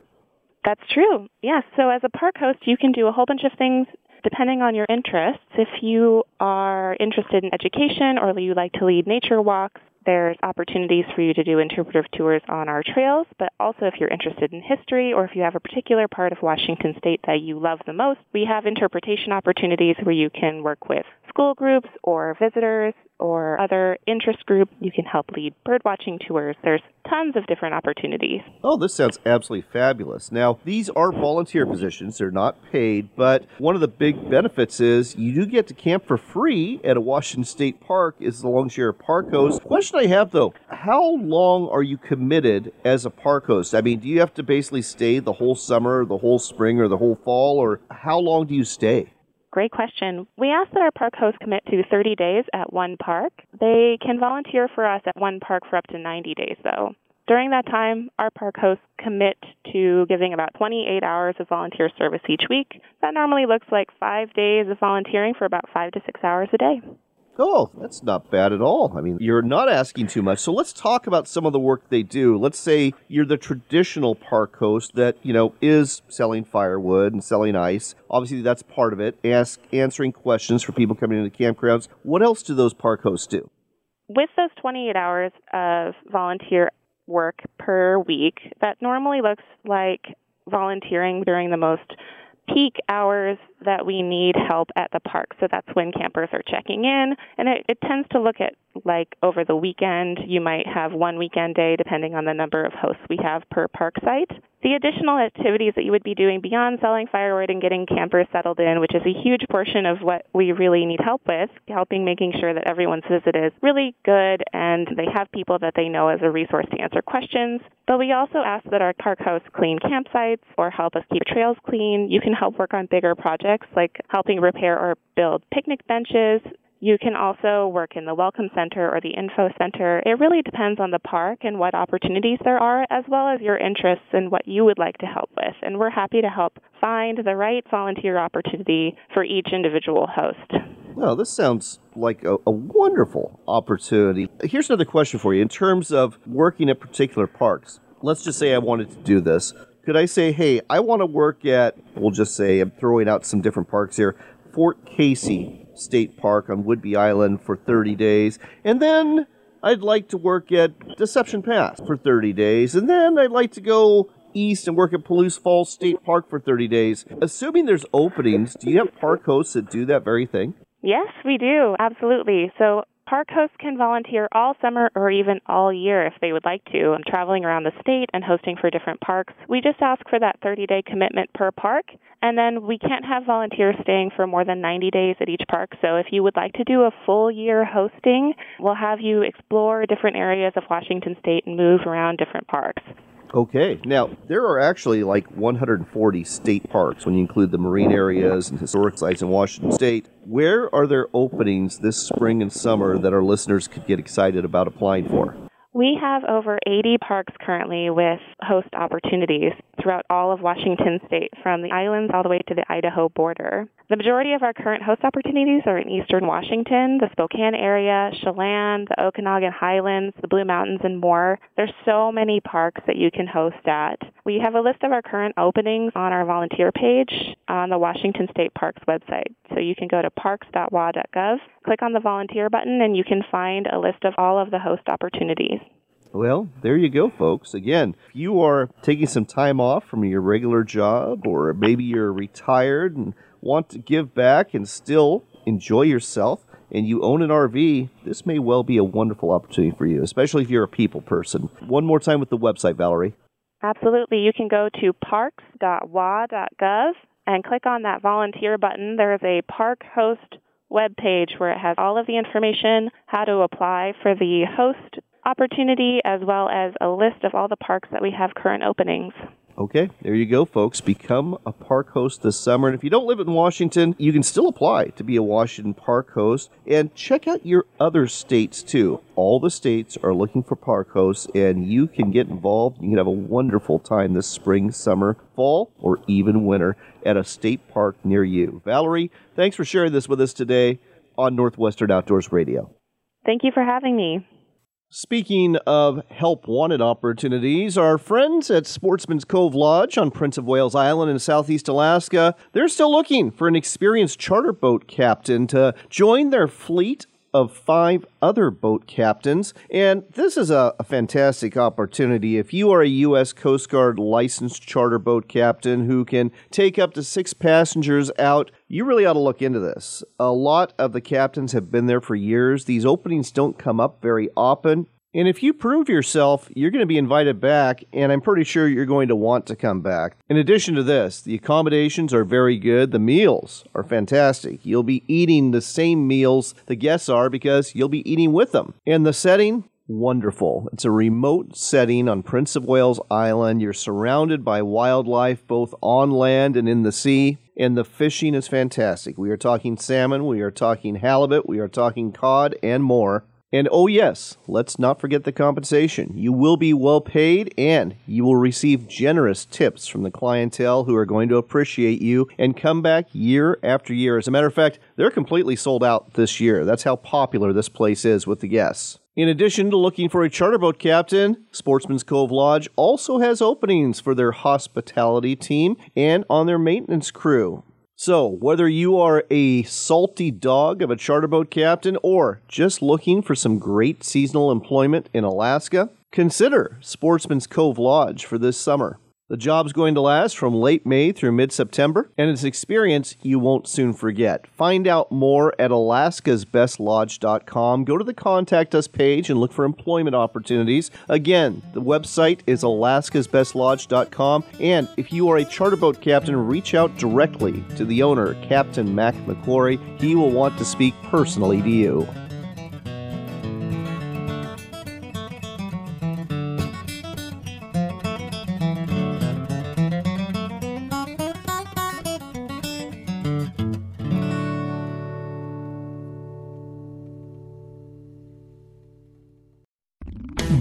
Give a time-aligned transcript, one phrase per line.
[0.66, 1.28] That's true.
[1.42, 1.64] Yes.
[1.76, 3.88] So as a park host, you can do a whole bunch of things
[4.24, 5.44] depending on your interests.
[5.58, 11.06] If you are interested in education or you like to lead nature walks, there's opportunities
[11.16, 14.62] for you to do interpretive tours on our trails, but also if you're interested in
[14.62, 17.94] history or if you have a particular part of Washington state that you love the
[17.94, 23.60] most, we have interpretation opportunities where you can work with school groups or visitors or
[23.60, 24.70] other interest group.
[24.80, 26.56] You can help lead birdwatching tours.
[26.64, 28.42] There's tons of different opportunities.
[28.64, 30.32] Oh, this sounds absolutely fabulous.
[30.32, 32.18] Now, these are volunteer positions.
[32.18, 36.06] They're not paid, but one of the big benefits is you do get to camp
[36.06, 39.64] for free at a Washington State Park long as you're a park host.
[39.64, 43.74] Question I have though, how long are you committed as a park host?
[43.74, 46.88] I mean, do you have to basically stay the whole summer, the whole spring, or
[46.88, 49.14] the whole fall, or how long do you stay?
[49.54, 50.26] Great question.
[50.36, 53.32] We ask that our park hosts commit to 30 days at one park.
[53.60, 56.96] They can volunteer for us at one park for up to 90 days, though.
[57.28, 59.38] During that time, our park hosts commit
[59.72, 62.82] to giving about 28 hours of volunteer service each week.
[63.04, 66.58] That normally looks like five days of volunteering for about five to six hours a
[66.58, 66.82] day.
[67.40, 68.94] Oh, that's not bad at all.
[68.96, 70.40] I mean, you're not asking too much.
[70.40, 72.38] So let's talk about some of the work they do.
[72.38, 77.56] Let's say you're the traditional park host that, you know, is selling firewood and selling
[77.56, 77.96] ice.
[78.10, 79.18] Obviously, that's part of it.
[79.26, 81.88] Ask answering questions for people coming into campgrounds.
[82.04, 83.50] What else do those park hosts do?
[84.08, 86.70] With those 28 hours of volunteer
[87.08, 90.02] work per week, that normally looks like
[90.50, 91.90] volunteering during the most
[92.48, 95.36] peak hours that we need help at the park.
[95.40, 97.16] So that's when campers are checking in.
[97.38, 101.18] And it, it, tends to look at like over the weekend, you might have one
[101.18, 104.32] weekend day depending on the number of hosts we have per park site.
[104.64, 108.62] The additional activities that you would be doing beyond selling firewood and getting campers settled
[108.62, 112.34] in, which is a huge portion of what we really need help with, helping making
[112.40, 116.20] sure that everyone's visit is really good and they have people that they know as
[116.22, 117.60] a resource to answer questions.
[117.88, 121.58] But we also ask that our park hosts clean campsites or help us keep trails
[121.66, 122.10] clean.
[122.10, 126.40] You can help work on bigger projects like helping repair or build picnic benches,
[126.84, 130.04] you can also work in the Welcome Center or the Info Center.
[130.06, 133.56] It really depends on the park and what opportunities there are, as well as your
[133.56, 135.56] interests and what you would like to help with.
[135.62, 140.66] And we're happy to help find the right volunteer opportunity for each individual host.
[140.94, 144.30] Well, this sounds like a, a, wonderful opportunity.
[144.44, 145.42] Here's another question for you.
[145.42, 149.54] In terms of working at particular parks, let's just say I wanted to do this.
[149.86, 153.26] Could I say, hey, I want to work at, we'll just say, I'm throwing out
[153.26, 154.18] some different parks here,
[154.52, 159.28] Fort Casey State Park on Whidbey Island for 30 days, and then
[159.62, 163.62] I'd like to work at Deception Pass for 30 days, and then I'd like to
[163.62, 167.06] go east and work at Palouse Falls State Park for 30 days.
[167.22, 170.54] Assuming there's openings, do you have park hosts that do that very thing?
[170.82, 171.76] Yes, we do.
[171.80, 172.52] Absolutely.
[172.58, 176.64] So Park hosts can volunteer all summer or even all year if they would like
[176.72, 179.34] to, traveling around the state and hosting for different parks.
[179.50, 181.86] We just ask for that 30 day commitment per park,
[182.22, 185.72] and then we can't have volunteers staying for more than 90 days at each park.
[185.82, 189.86] So if you would like to do a full year hosting, we'll have you explore
[189.86, 192.84] different areas of Washington state and move around different parks.
[193.34, 193.80] Okay.
[193.84, 198.60] Now, there are actually like 140 state parks when you include the marine areas and
[198.60, 200.08] historic sites in Washington state.
[200.26, 204.68] Where are there openings this spring and summer that our listeners could get excited about
[204.68, 205.36] applying for?
[205.74, 211.64] We have over 80 parks currently with host opportunities throughout all of Washington state, from
[211.64, 213.68] the islands all the way to the Idaho border.
[213.90, 218.86] The majority of our current host opportunities are in eastern Washington, the Spokane area, Chelan,
[218.86, 221.40] the Okanogan Highlands, the Blue Mountains, and more.
[221.58, 223.98] There's so many parks that you can host at.
[224.26, 227.14] We have a list of our current openings on our volunteer page
[227.48, 229.34] on the Washington State Parks website.
[229.54, 233.68] So you can go to parks.wa.gov, click on the volunteer button, and you can find
[233.68, 235.60] a list of all of the host opportunities.
[236.14, 237.56] Well, there you go, folks.
[237.56, 242.14] Again, if you are taking some time off from your regular job, or maybe you're
[242.14, 247.90] retired and want to give back and still enjoy yourself, and you own an RV,
[248.06, 251.50] this may well be a wonderful opportunity for you, especially if you're a people person.
[251.68, 253.16] One more time with the website, Valerie.
[253.64, 254.20] Absolutely.
[254.20, 256.92] You can go to parks.wa.gov
[257.26, 258.98] and click on that volunteer button.
[258.98, 260.38] There is a park host
[260.74, 264.98] web page where it has all of the information, how to apply for the host
[265.26, 269.14] opportunity, as well as a list of all the parks that we have current openings.
[269.56, 270.82] Okay, there you go, folks.
[270.82, 272.68] Become a park host this summer.
[272.68, 275.76] And if you don't live in Washington, you can still apply to be a Washington
[275.76, 276.50] park host.
[276.66, 279.02] And check out your other states, too.
[279.16, 282.82] All the states are looking for park hosts, and you can get involved.
[282.82, 286.76] You can have a wonderful time this spring, summer, fall, or even winter
[287.06, 288.60] at a state park near you.
[288.66, 290.80] Valerie, thanks for sharing this with us today
[291.16, 292.74] on Northwestern Outdoors Radio.
[293.24, 294.28] Thank you for having me.
[294.96, 300.76] Speaking of help wanted opportunities, our friends at Sportsman's Cove Lodge on Prince of Wales
[300.76, 306.30] Island in southeast Alaska, they're still looking for an experienced charter boat captain to join
[306.30, 309.54] their fleet of five other boat captains.
[309.72, 312.38] And this is a, a, fantastic opportunity.
[312.38, 313.34] If you are a U.S.
[313.34, 318.86] Coast Guard licensed charter boat captain who can take up to six passengers out, you
[318.86, 320.04] really ought to look into this.
[320.20, 322.66] A lot of the captains have been there for years.
[322.66, 324.88] These openings don't come up very often.
[325.16, 328.68] And if you prove yourself, you're going to be invited back, and I'm pretty sure
[328.68, 330.18] you're going to want to come back.
[330.28, 332.92] In addition to this, the accommodations are very good.
[332.92, 334.66] The meals are fantastic.
[334.66, 338.74] You'll be eating the same meals the guests are because you'll be eating with them.
[338.88, 340.68] And the setting, wonderful.
[340.74, 343.62] It's a remote setting on Prince of Wales Island.
[343.62, 347.38] You're surrounded by wildlife both on land and in the sea.
[347.56, 349.16] And the fishing is fantastic.
[349.18, 353.26] We are talking salmon, we are talking halibut, we are talking cod, and more.
[353.54, 356.18] And oh, yes, let's not forget the compensation.
[356.18, 360.96] You will be well paid and you will receive generous tips from the clientele who
[360.96, 364.18] are going to appreciate you and come back year after year.
[364.18, 366.66] As a matter of fact, they're completely sold out this year.
[366.66, 368.98] That's how popular this place is with the guests.
[369.16, 374.00] In addition to looking for a charter boat captain, Sportsman's Cove Lodge also has openings
[374.00, 377.62] for their hospitality team and on their maintenance crew.
[377.96, 383.22] So, whether you are a salty dog of a charter boat captain or just looking
[383.22, 388.98] for some great seasonal employment in Alaska, consider Sportsman's Cove Lodge for this summer.
[389.34, 393.18] The job's going to last from late May through mid September, and it's an experience
[393.24, 394.46] you won't soon forget.
[394.46, 397.84] Find out more at alaskasbestlodge.com.
[397.84, 400.92] Go to the Contact Us page and look for employment opportunities.
[401.10, 406.96] Again, the website is alaskasbestlodge.com, and if you are a charter boat captain, reach out
[406.98, 409.80] directly to the owner, Captain Mac McClory.
[410.00, 412.08] He will want to speak personally to you.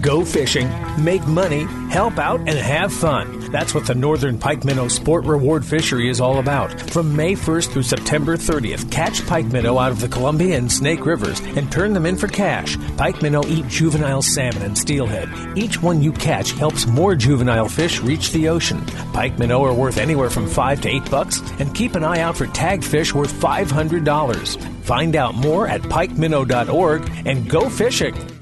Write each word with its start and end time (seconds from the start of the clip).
Go 0.03 0.25
fishing, 0.25 0.69
make 1.01 1.25
money, 1.25 1.63
help 1.89 2.19
out, 2.19 2.41
and 2.41 2.49
have 2.49 2.91
fun. 2.91 3.39
That's 3.51 3.73
what 3.73 3.85
the 3.85 3.95
Northern 3.95 4.37
Pike 4.37 4.65
Minnow 4.65 4.89
Sport 4.89 5.23
Reward 5.23 5.63
Fishery 5.63 6.09
is 6.09 6.19
all 6.19 6.39
about. 6.39 6.77
From 6.91 7.15
May 7.15 7.35
1st 7.35 7.71
through 7.71 7.83
September 7.83 8.35
30th, 8.35 8.91
catch 8.91 9.25
pike 9.25 9.45
minnow 9.45 9.77
out 9.77 9.93
of 9.93 10.01
the 10.01 10.09
Columbia 10.09 10.57
and 10.57 10.69
Snake 10.69 11.05
Rivers 11.05 11.39
and 11.39 11.71
turn 11.71 11.93
them 11.93 12.05
in 12.05 12.17
for 12.17 12.27
cash. 12.27 12.77
Pike 12.97 13.21
minnow 13.21 13.45
eat 13.47 13.65
juvenile 13.69 14.21
salmon 14.21 14.63
and 14.63 14.77
steelhead. 14.77 15.29
Each 15.57 15.81
one 15.81 16.03
you 16.03 16.11
catch 16.11 16.51
helps 16.51 16.85
more 16.85 17.15
juvenile 17.15 17.69
fish 17.69 18.01
reach 18.01 18.33
the 18.33 18.49
ocean. 18.49 18.85
Pike 19.13 19.39
minnow 19.39 19.63
are 19.63 19.73
worth 19.73 19.97
anywhere 19.97 20.29
from 20.29 20.49
5 20.49 20.81
to 20.81 20.89
8 20.89 21.09
bucks 21.09 21.39
and 21.59 21.73
keep 21.73 21.95
an 21.95 22.03
eye 22.03 22.19
out 22.19 22.35
for 22.35 22.47
tagged 22.47 22.83
fish 22.83 23.13
worth 23.13 23.31
$500. 23.31 24.83
Find 24.83 25.15
out 25.15 25.33
more 25.35 25.65
at 25.65 25.81
pikeminnow.org 25.83 27.09
and 27.25 27.49
go 27.49 27.69
fishing. 27.69 28.32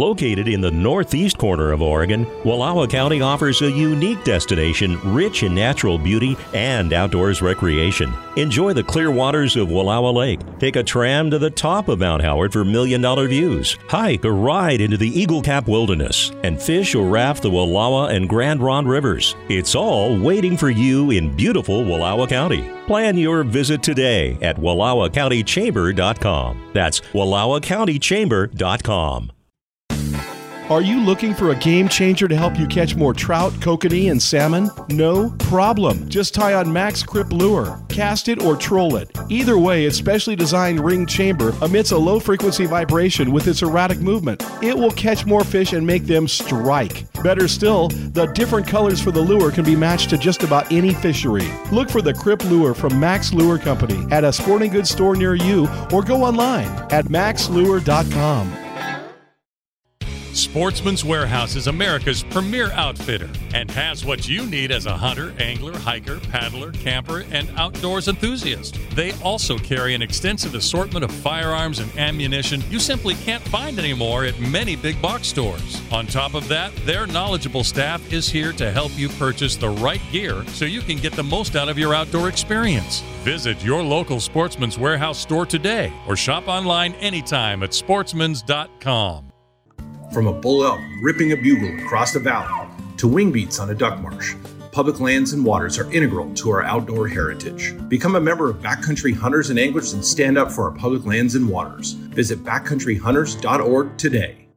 Located 0.00 0.48
in 0.48 0.62
the 0.62 0.70
northeast 0.70 1.36
corner 1.36 1.72
of 1.72 1.82
Oregon, 1.82 2.24
Wallowa 2.42 2.88
County 2.88 3.20
offers 3.20 3.60
a 3.60 3.70
unique 3.70 4.24
destination 4.24 4.98
rich 5.12 5.42
in 5.42 5.54
natural 5.54 5.98
beauty 5.98 6.38
and 6.54 6.94
outdoors 6.94 7.42
recreation. 7.42 8.10
Enjoy 8.36 8.72
the 8.72 8.82
clear 8.82 9.10
waters 9.10 9.56
of 9.56 9.68
Wallowa 9.68 10.14
Lake. 10.14 10.40
Take 10.58 10.76
a 10.76 10.82
tram 10.82 11.30
to 11.30 11.38
the 11.38 11.50
top 11.50 11.90
of 11.90 11.98
Mount 11.98 12.22
Howard 12.22 12.50
for 12.50 12.64
million 12.64 13.02
dollar 13.02 13.28
views. 13.28 13.76
Hike 13.88 14.24
or 14.24 14.32
ride 14.32 14.80
into 14.80 14.96
the 14.96 15.06
Eagle 15.06 15.42
Cap 15.42 15.68
Wilderness 15.68 16.32
and 16.44 16.58
fish 16.58 16.94
or 16.94 17.06
raft 17.06 17.42
the 17.42 17.50
Wallowa 17.50 18.10
and 18.10 18.26
Grand 18.26 18.62
Ronde 18.62 18.88
rivers. 18.88 19.36
It's 19.50 19.74
all 19.74 20.18
waiting 20.18 20.56
for 20.56 20.70
you 20.70 21.10
in 21.10 21.36
beautiful 21.36 21.84
Wallowa 21.84 22.26
County. 22.26 22.72
Plan 22.86 23.18
your 23.18 23.42
visit 23.42 23.82
today 23.82 24.38
at 24.40 24.56
WallowaCountyChamber.com. 24.56 26.70
That's 26.72 27.00
WallowaCountyChamber.com. 27.00 29.32
Are 30.70 30.82
you 30.82 31.00
looking 31.00 31.34
for 31.34 31.50
a 31.50 31.56
game 31.56 31.88
changer 31.88 32.28
to 32.28 32.36
help 32.36 32.56
you 32.56 32.64
catch 32.64 32.94
more 32.94 33.12
trout, 33.12 33.52
kokanee, 33.54 34.08
and 34.08 34.22
salmon? 34.22 34.70
No 34.88 35.30
problem. 35.30 36.08
Just 36.08 36.32
tie 36.32 36.54
on 36.54 36.72
Mack's 36.72 37.02
Cripplure. 37.02 37.88
Cast 37.88 38.28
it 38.28 38.40
or 38.40 38.54
troll 38.54 38.94
it. 38.94 39.10
Either 39.28 39.58
way, 39.58 39.84
its 39.84 39.96
specially 39.96 40.36
designed 40.36 40.78
ring 40.78 41.06
chamber 41.06 41.52
emits 41.60 41.90
a 41.90 41.98
low 41.98 42.20
frequency 42.20 42.66
vibration 42.66 43.32
with 43.32 43.48
its 43.48 43.62
erratic 43.62 43.98
movement. 43.98 44.44
It 44.62 44.78
will 44.78 44.92
catch 44.92 45.26
more 45.26 45.42
fish 45.42 45.72
and 45.72 45.84
make 45.84 46.04
them 46.04 46.28
strike. 46.28 47.04
Better 47.20 47.48
still, 47.48 47.88
the 47.88 48.26
different 48.26 48.68
colors 48.68 49.02
for 49.02 49.10
the 49.10 49.20
lure 49.20 49.50
can 49.50 49.64
be 49.64 49.74
matched 49.74 50.10
to 50.10 50.18
just 50.18 50.44
about 50.44 50.70
any 50.70 50.94
fishery. 50.94 51.50
Look 51.72 51.90
for 51.90 52.00
the 52.00 52.12
Cripplure 52.12 52.76
from 52.76 53.00
Mack's 53.00 53.34
Lure 53.34 53.58
Company 53.58 54.06
at 54.12 54.22
a 54.22 54.32
sporting 54.32 54.70
goods 54.70 54.90
store 54.90 55.16
near 55.16 55.34
you 55.34 55.68
or 55.90 56.04
go 56.04 56.22
online 56.22 56.68
at 56.92 57.06
mackslure.com. 57.06 58.59
Sportsman's 60.50 61.04
Warehouse 61.04 61.54
is 61.54 61.68
America's 61.68 62.24
premier 62.24 62.72
outfitter 62.72 63.30
and 63.54 63.70
has 63.70 64.04
what 64.04 64.28
you 64.28 64.44
need 64.46 64.72
as 64.72 64.86
a 64.86 64.96
hunter, 64.96 65.32
angler, 65.38 65.78
hiker, 65.78 66.18
paddler, 66.18 66.72
camper, 66.72 67.24
and 67.30 67.48
outdoors 67.56 68.08
enthusiast. 68.08 68.76
They 68.96 69.12
also 69.22 69.56
carry 69.58 69.94
an 69.94 70.02
extensive 70.02 70.56
assortment 70.56 71.04
of 71.04 71.12
firearms 71.12 71.78
and 71.78 71.96
ammunition 71.96 72.64
you 72.68 72.80
simply 72.80 73.14
can't 73.14 73.44
find 73.44 73.78
anymore 73.78 74.24
at 74.24 74.40
many 74.40 74.74
big 74.74 75.00
box 75.00 75.28
stores. 75.28 75.80
On 75.92 76.04
top 76.08 76.34
of 76.34 76.48
that, 76.48 76.74
their 76.84 77.06
knowledgeable 77.06 77.62
staff 77.62 78.12
is 78.12 78.28
here 78.28 78.52
to 78.54 78.72
help 78.72 78.90
you 78.98 79.08
purchase 79.08 79.54
the 79.54 79.70
right 79.70 80.02
gear 80.10 80.44
so 80.48 80.64
you 80.64 80.80
can 80.80 80.96
get 80.96 81.12
the 81.12 81.22
most 81.22 81.54
out 81.54 81.68
of 81.68 81.78
your 81.78 81.94
outdoor 81.94 82.28
experience. 82.28 83.02
Visit 83.22 83.64
your 83.64 83.84
local 83.84 84.18
Sportsman's 84.18 84.76
Warehouse 84.76 85.20
store 85.20 85.46
today 85.46 85.92
or 86.08 86.16
shop 86.16 86.48
online 86.48 86.94
anytime 86.94 87.62
at 87.62 87.70
sportsmans.com. 87.70 89.29
From 90.12 90.26
a 90.26 90.32
bull 90.32 90.64
elk 90.64 90.80
ripping 91.02 91.30
a 91.30 91.36
bugle 91.36 91.78
across 91.84 92.12
the 92.12 92.18
valley 92.18 92.68
to 92.96 93.06
wing 93.06 93.30
beats 93.30 93.60
on 93.60 93.70
a 93.70 93.74
duck 93.74 94.00
marsh, 94.00 94.34
public 94.72 94.98
lands 94.98 95.32
and 95.32 95.44
waters 95.44 95.78
are 95.78 95.90
integral 95.92 96.34
to 96.34 96.50
our 96.50 96.64
outdoor 96.64 97.06
heritage. 97.06 97.76
Become 97.88 98.16
a 98.16 98.20
member 98.20 98.50
of 98.50 98.56
Backcountry 98.56 99.14
Hunters 99.14 99.50
and 99.50 99.58
Anglers 99.58 99.92
and 99.92 100.04
stand 100.04 100.36
up 100.36 100.50
for 100.50 100.64
our 100.64 100.72
public 100.72 101.06
lands 101.06 101.36
and 101.36 101.48
waters. 101.48 101.92
Visit 101.92 102.42
backcountryhunters.org 102.42 103.96
today. 103.98 104.48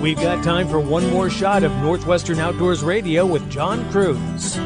We've 0.00 0.20
got 0.20 0.44
time 0.44 0.68
for 0.68 0.78
one 0.78 1.10
more 1.10 1.30
shot 1.30 1.64
of 1.64 1.72
Northwestern 1.78 2.38
Outdoors 2.38 2.84
Radio 2.84 3.26
with 3.26 3.50
John 3.50 3.90
Kruse. 3.90 4.56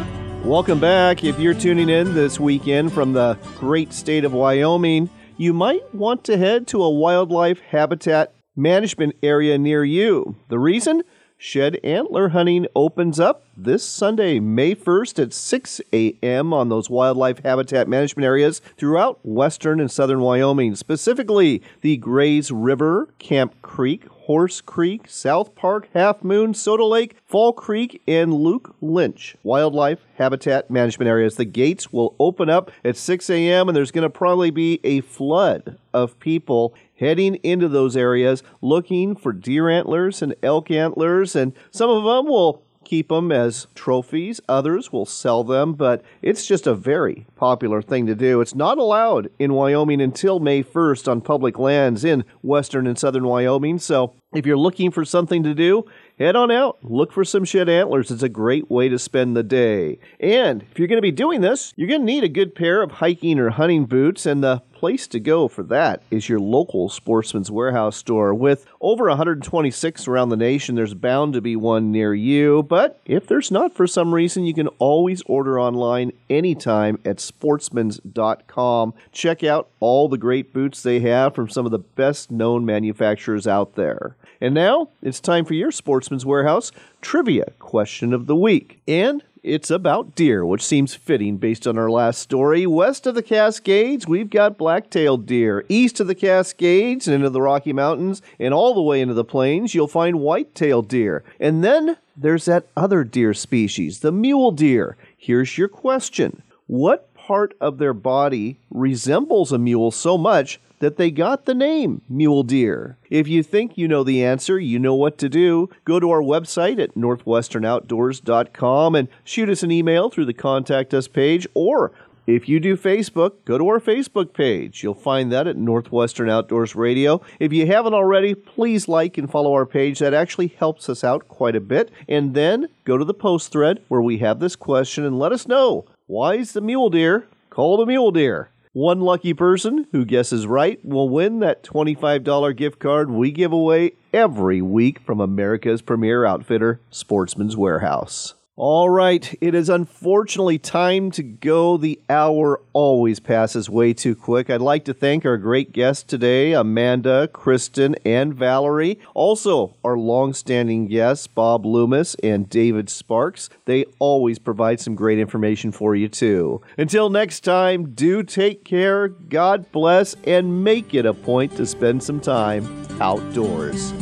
Welcome 0.45 0.80
back. 0.80 1.24
If 1.24 1.39
you're 1.39 1.53
tuning 1.53 1.91
in 1.91 2.14
this 2.14 2.41
weekend 2.41 2.93
from 2.93 3.12
the 3.12 3.39
great 3.59 3.93
state 3.93 4.24
of 4.24 4.32
Wyoming, 4.32 5.11
you 5.36 5.53
might 5.53 5.95
want 5.95 6.24
to 6.24 6.39
head 6.39 6.66
to 6.68 6.82
a 6.82 6.91
wildlife 6.91 7.61
habitat 7.61 8.34
management 8.57 9.16
area 9.22 9.59
near 9.59 9.84
you. 9.84 10.36
The 10.49 10.59
reason? 10.59 11.03
Shed 11.36 11.78
antler 11.84 12.30
hunting 12.30 12.66
opens 12.74 13.20
up 13.20 13.45
this 13.59 13.84
Sunday, 13.84 14.38
May 14.38 14.76
1st 14.76 15.20
at 15.20 15.32
6 15.32 15.80
a.m. 15.92 16.52
on 16.52 16.68
those 16.68 16.88
wildlife 16.88 17.40
habitat 17.40 17.88
management 17.88 18.24
areas 18.24 18.61
throughout 18.76 19.18
western 19.24 19.80
and 19.80 19.90
southern 19.90 20.20
Wyoming, 20.20 20.76
specifically 20.76 21.61
the 21.80 21.96
Grays 21.96 22.52
River, 22.52 23.09
Camp 23.18 23.61
Creek, 23.61 24.06
Horse 24.06 24.61
Creek, 24.61 25.09
South 25.09 25.56
Park, 25.56 25.88
Half 25.92 26.22
Moon, 26.22 26.54
Soda 26.54 26.84
Lake, 26.84 27.16
Fall 27.24 27.52
Creek, 27.52 28.00
and 28.06 28.32
Luke 28.32 28.76
Lynch 28.80 29.36
Wildlife 29.42 30.06
Habitat 30.18 30.70
Management 30.70 31.09
Areas. 31.09 31.34
The 31.34 31.44
gates 31.44 31.92
will 31.92 32.14
open 32.20 32.48
up 32.48 32.70
at 32.84 32.96
6 32.96 33.28
a.m., 33.28 33.68
and 33.68 33.74
there's 33.74 33.90
going 33.90 34.02
to 34.02 34.11
probably 34.11 34.50
be 34.50 34.78
a 34.84 35.00
flood 35.00 35.78
of 35.92 36.20
people 36.20 36.74
heading 36.96 37.36
into 37.36 37.68
those 37.68 37.96
areas 37.96 38.42
looking 38.61 39.16
for 39.16 39.32
deer 39.32 39.68
antlers 39.68 40.20
and 40.22 40.34
elk 40.42 40.70
antlers, 40.70 41.34
and 41.34 41.52
some 41.70 41.90
of 41.90 42.04
them 42.04 42.30
will 42.30 42.62
keep 42.89 43.09
them 43.09 43.30
as 43.30 43.66
trophies. 43.74 44.41
Others 44.49 44.91
will 44.91 45.05
sell 45.05 45.45
them, 45.45 45.74
but 45.74 46.03
it's 46.22 46.47
just 46.47 46.66
a 46.66 46.74
very 46.74 47.26
popular 47.36 47.82
thing 47.82 48.07
to 48.07 48.14
do. 48.14 48.41
It's 48.41 48.55
not 48.55 48.78
allowed 48.78 49.30
in 49.39 49.53
Wyoming 49.53 50.01
until 50.01 50.41
May 50.41 50.62
1st 50.62 51.07
on 51.07 51.20
public 51.20 51.59
lands 51.59 52.03
in 52.03 52.24
western 52.43 52.86
and 52.86 52.99
southern 52.99 53.24
Wyoming. 53.24 53.78
So 53.78 54.14
if 54.32 54.47
you're 54.47 54.57
looking 54.57 54.91
for 54.91 55.05
something 55.05 55.43
to 55.43 55.55
do, 55.55 55.84
head 56.18 56.34
on 56.34 56.51
out, 56.51 56.78
look 56.82 57.12
for 57.12 57.24
some 57.24 57.45
shed 57.45 57.68
antlers. 57.68 58.11
It's 58.11 58.22
a 58.22 58.28
great 58.28 58.70
way 58.70 58.89
to 58.89 58.99
spend 58.99 59.36
the 59.36 59.43
day. 59.43 59.99
And 60.18 60.62
if 60.62 60.78
you're 60.78 60.89
going 60.89 60.99
to 60.99 61.03
be 61.03 61.12
doing 61.12 61.43
this, 61.43 61.72
you're 61.76 61.89
going 61.89 62.01
to 62.01 62.07
need 62.07 62.24
a 62.24 62.28
good 62.28 62.55
pair 62.55 62.82
of 62.82 62.93
hiking 62.93 63.39
or 63.39 63.51
hunting 63.51 63.84
boots, 63.84 64.26
and 64.26 64.43
the 64.43 64.62
place 64.78 65.08
to 65.08 65.18
go 65.18 65.48
for 65.48 65.64
that 65.64 66.02
is 66.08 66.28
your 66.28 66.38
local 66.38 66.88
Sportsman's 66.88 67.50
Warehouse 67.50 67.96
store. 67.96 68.32
With 68.32 68.64
over 68.80 69.08
126 69.08 70.06
around 70.06 70.28
the 70.28 70.36
nation, 70.36 70.76
there's 70.76 70.94
bound 70.94 71.32
to 71.32 71.40
be 71.40 71.56
one 71.56 71.90
near 71.90 72.14
you. 72.14 72.62
But 72.62 73.00
if 73.04 73.26
there's 73.26 73.50
not 73.50 73.74
for 73.74 73.88
some 73.88 74.14
reason, 74.14 74.44
you 74.44 74.54
can 74.54 74.68
always 74.78 75.20
order 75.22 75.58
online 75.58 76.12
anytime 76.30 77.00
at 77.04 77.16
sportsmans.com. 77.16 78.94
Check 79.10 79.42
out 79.42 79.68
all 79.80 80.08
the 80.08 80.16
great 80.16 80.52
boots 80.52 80.82
they 80.82 81.00
have 81.00 81.34
from 81.34 81.48
some 81.48 81.66
of 81.66 81.72
the 81.72 81.80
best 81.80 82.30
known 82.30 82.64
manufacturers 82.64 83.48
out 83.48 83.74
there. 83.74 84.14
And 84.40 84.54
now 84.54 84.90
it's 85.02 85.18
time 85.18 85.44
for 85.44 85.54
your 85.54 85.72
Sportsman's 85.72 86.24
Warehouse 86.24 86.70
trivia 87.00 87.52
question 87.58 88.12
of 88.12 88.26
the 88.26 88.36
week. 88.36 88.80
And 88.86 89.24
it's 89.43 89.70
about 89.70 90.14
deer, 90.14 90.45
which 90.45 90.64
seems 90.64 90.95
fitting 90.95 91.36
based 91.36 91.66
on 91.66 91.78
our 91.78 91.91
last 91.91 92.20
story. 92.20 92.66
West 92.66 93.07
of 93.07 93.14
the 93.14 93.22
Cascades, 93.22 94.07
we've 94.07 94.30
got 94.30 94.59
black-tailed 94.59 95.26
deer. 95.26 95.64
East 95.68 96.01
of 96.01 96.07
the 96.07 96.14
Cascades 96.14 97.07
and 97.07 97.14
into 97.14 97.30
the 97.30 97.43
Rocky 97.43 97.72
Mountains 97.72 98.22
and 98.39 98.53
all 98.53 98.74
the 98.74 98.82
way 98.82 99.01
into 99.01 99.14
the 99.14 99.24
plains, 99.24 99.74
you'll 99.74 99.89
find 99.89 100.20
white-tailed 100.20 100.89
deer. 100.89 101.24
And 101.39 101.62
then 101.62 101.97
there's 102.16 102.47
that 102.47 102.66
other 102.76 103.05
deer 103.05 103.34
species, 103.34 104.01
the 104.01 104.12
mule 104.12 104.51
deer. 104.51 104.97
Here's 105.16 105.57
your 105.59 105.68
question. 105.68 106.43
What 106.66 107.14
part 107.14 107.55
of 107.61 107.78
their 107.78 107.95
body 107.95 108.59
resembles 108.70 109.53
a 109.53 109.59
mule 109.59 109.91
so 109.91 110.18
much 110.18 110.61
that 110.80 110.96
they 110.96 111.10
got 111.10 111.44
the 111.44 111.54
name 111.54 112.02
mule 112.08 112.42
deer. 112.42 112.98
If 113.10 113.28
you 113.28 113.42
think 113.42 113.76
you 113.76 113.88
know 113.88 114.04
the 114.04 114.24
answer, 114.24 114.58
you 114.58 114.78
know 114.78 114.94
what 114.94 115.18
to 115.18 115.28
do. 115.28 115.70
Go 115.84 116.00
to 116.00 116.10
our 116.10 116.22
website 116.22 116.78
at 116.78 116.94
northwesternoutdoors.com 116.94 118.94
and 118.94 119.08
shoot 119.24 119.48
us 119.48 119.62
an 119.62 119.70
email 119.70 120.10
through 120.10 120.26
the 120.26 120.34
contact 120.34 120.94
us 120.94 121.08
page 121.08 121.46
or 121.54 121.92
if 122.28 122.46
you 122.46 122.60
do 122.60 122.76
Facebook, 122.76 123.36
go 123.46 123.56
to 123.56 123.66
our 123.68 123.80
Facebook 123.80 124.34
page. 124.34 124.82
You'll 124.82 124.92
find 124.92 125.32
that 125.32 125.46
at 125.46 125.56
Northwestern 125.56 126.28
Outdoors 126.28 126.76
Radio. 126.76 127.22
If 127.40 127.54
you 127.54 127.66
haven't 127.66 127.94
already, 127.94 128.34
please 128.34 128.86
like 128.86 129.16
and 129.16 129.30
follow 129.30 129.54
our 129.54 129.64
page. 129.64 130.00
That 130.00 130.12
actually 130.12 130.48
helps 130.48 130.90
us 130.90 131.02
out 131.02 131.26
quite 131.26 131.56
a 131.56 131.60
bit. 131.60 131.90
And 132.06 132.34
then 132.34 132.68
go 132.84 132.98
to 132.98 133.04
the 133.06 133.14
post 133.14 133.50
thread 133.50 133.82
where 133.88 134.02
we 134.02 134.18
have 134.18 134.40
this 134.40 134.56
question 134.56 135.06
and 135.06 135.18
let 135.18 135.32
us 135.32 135.48
know 135.48 135.86
why 136.06 136.34
is 136.34 136.52
the 136.52 136.60
mule 136.60 136.90
deer 136.90 137.26
called 137.48 137.80
a 137.80 137.86
mule 137.86 138.10
deer? 138.10 138.50
One 138.72 139.00
lucky 139.00 139.32
person 139.32 139.86
who 139.92 140.04
guesses 140.04 140.46
right 140.46 140.78
will 140.84 141.08
win 141.08 141.40
that 141.40 141.62
$25 141.62 142.56
gift 142.56 142.78
card 142.78 143.10
we 143.10 143.30
give 143.30 143.52
away 143.52 143.92
every 144.12 144.60
week 144.60 145.00
from 145.00 145.20
America's 145.20 145.80
premier 145.80 146.24
outfitter, 146.24 146.80
Sportsman's 146.90 147.56
Warehouse. 147.56 148.34
All 148.61 148.90
right, 148.90 149.38
it 149.40 149.54
is 149.54 149.68
unfortunately 149.68 150.59
time 150.59 151.12
to 151.12 151.22
go. 151.22 151.76
The 151.76 152.00
hour 152.11 152.61
always 152.72 153.20
passes 153.20 153.70
way 153.70 153.94
too 153.94 154.16
quick. 154.16 154.50
I'd 154.50 154.61
like 154.61 154.84
to 154.86 154.94
thank 154.94 155.24
our 155.24 155.36
great 155.36 155.70
guests 155.70 156.02
today, 156.02 156.54
Amanda, 156.54 157.28
Kristen, 157.28 157.94
and 158.04 158.34
Valerie. 158.34 158.98
Also, 159.14 159.76
our 159.84 159.96
long-standing 159.96 160.88
guests, 160.88 161.28
Bob 161.28 161.64
Loomis 161.64 162.16
and 162.16 162.50
David 162.50 162.90
Sparks. 162.90 163.48
They 163.66 163.84
always 164.00 164.40
provide 164.40 164.80
some 164.80 164.96
great 164.96 165.20
information 165.20 165.70
for 165.70 165.94
you 165.94 166.09
too. 166.09 166.61
Until 166.76 167.11
next 167.11 167.44
time, 167.44 167.94
do 167.94 168.24
take 168.24 168.64
care, 168.64 169.06
God 169.06 169.70
bless, 169.70 170.16
and 170.24 170.64
make 170.64 170.94
it 170.94 171.06
a 171.06 171.14
point 171.14 171.56
to 171.59 171.64
spend 171.64 172.02
some 172.02 172.18
time 172.18 172.66
outdoors. 173.00 173.92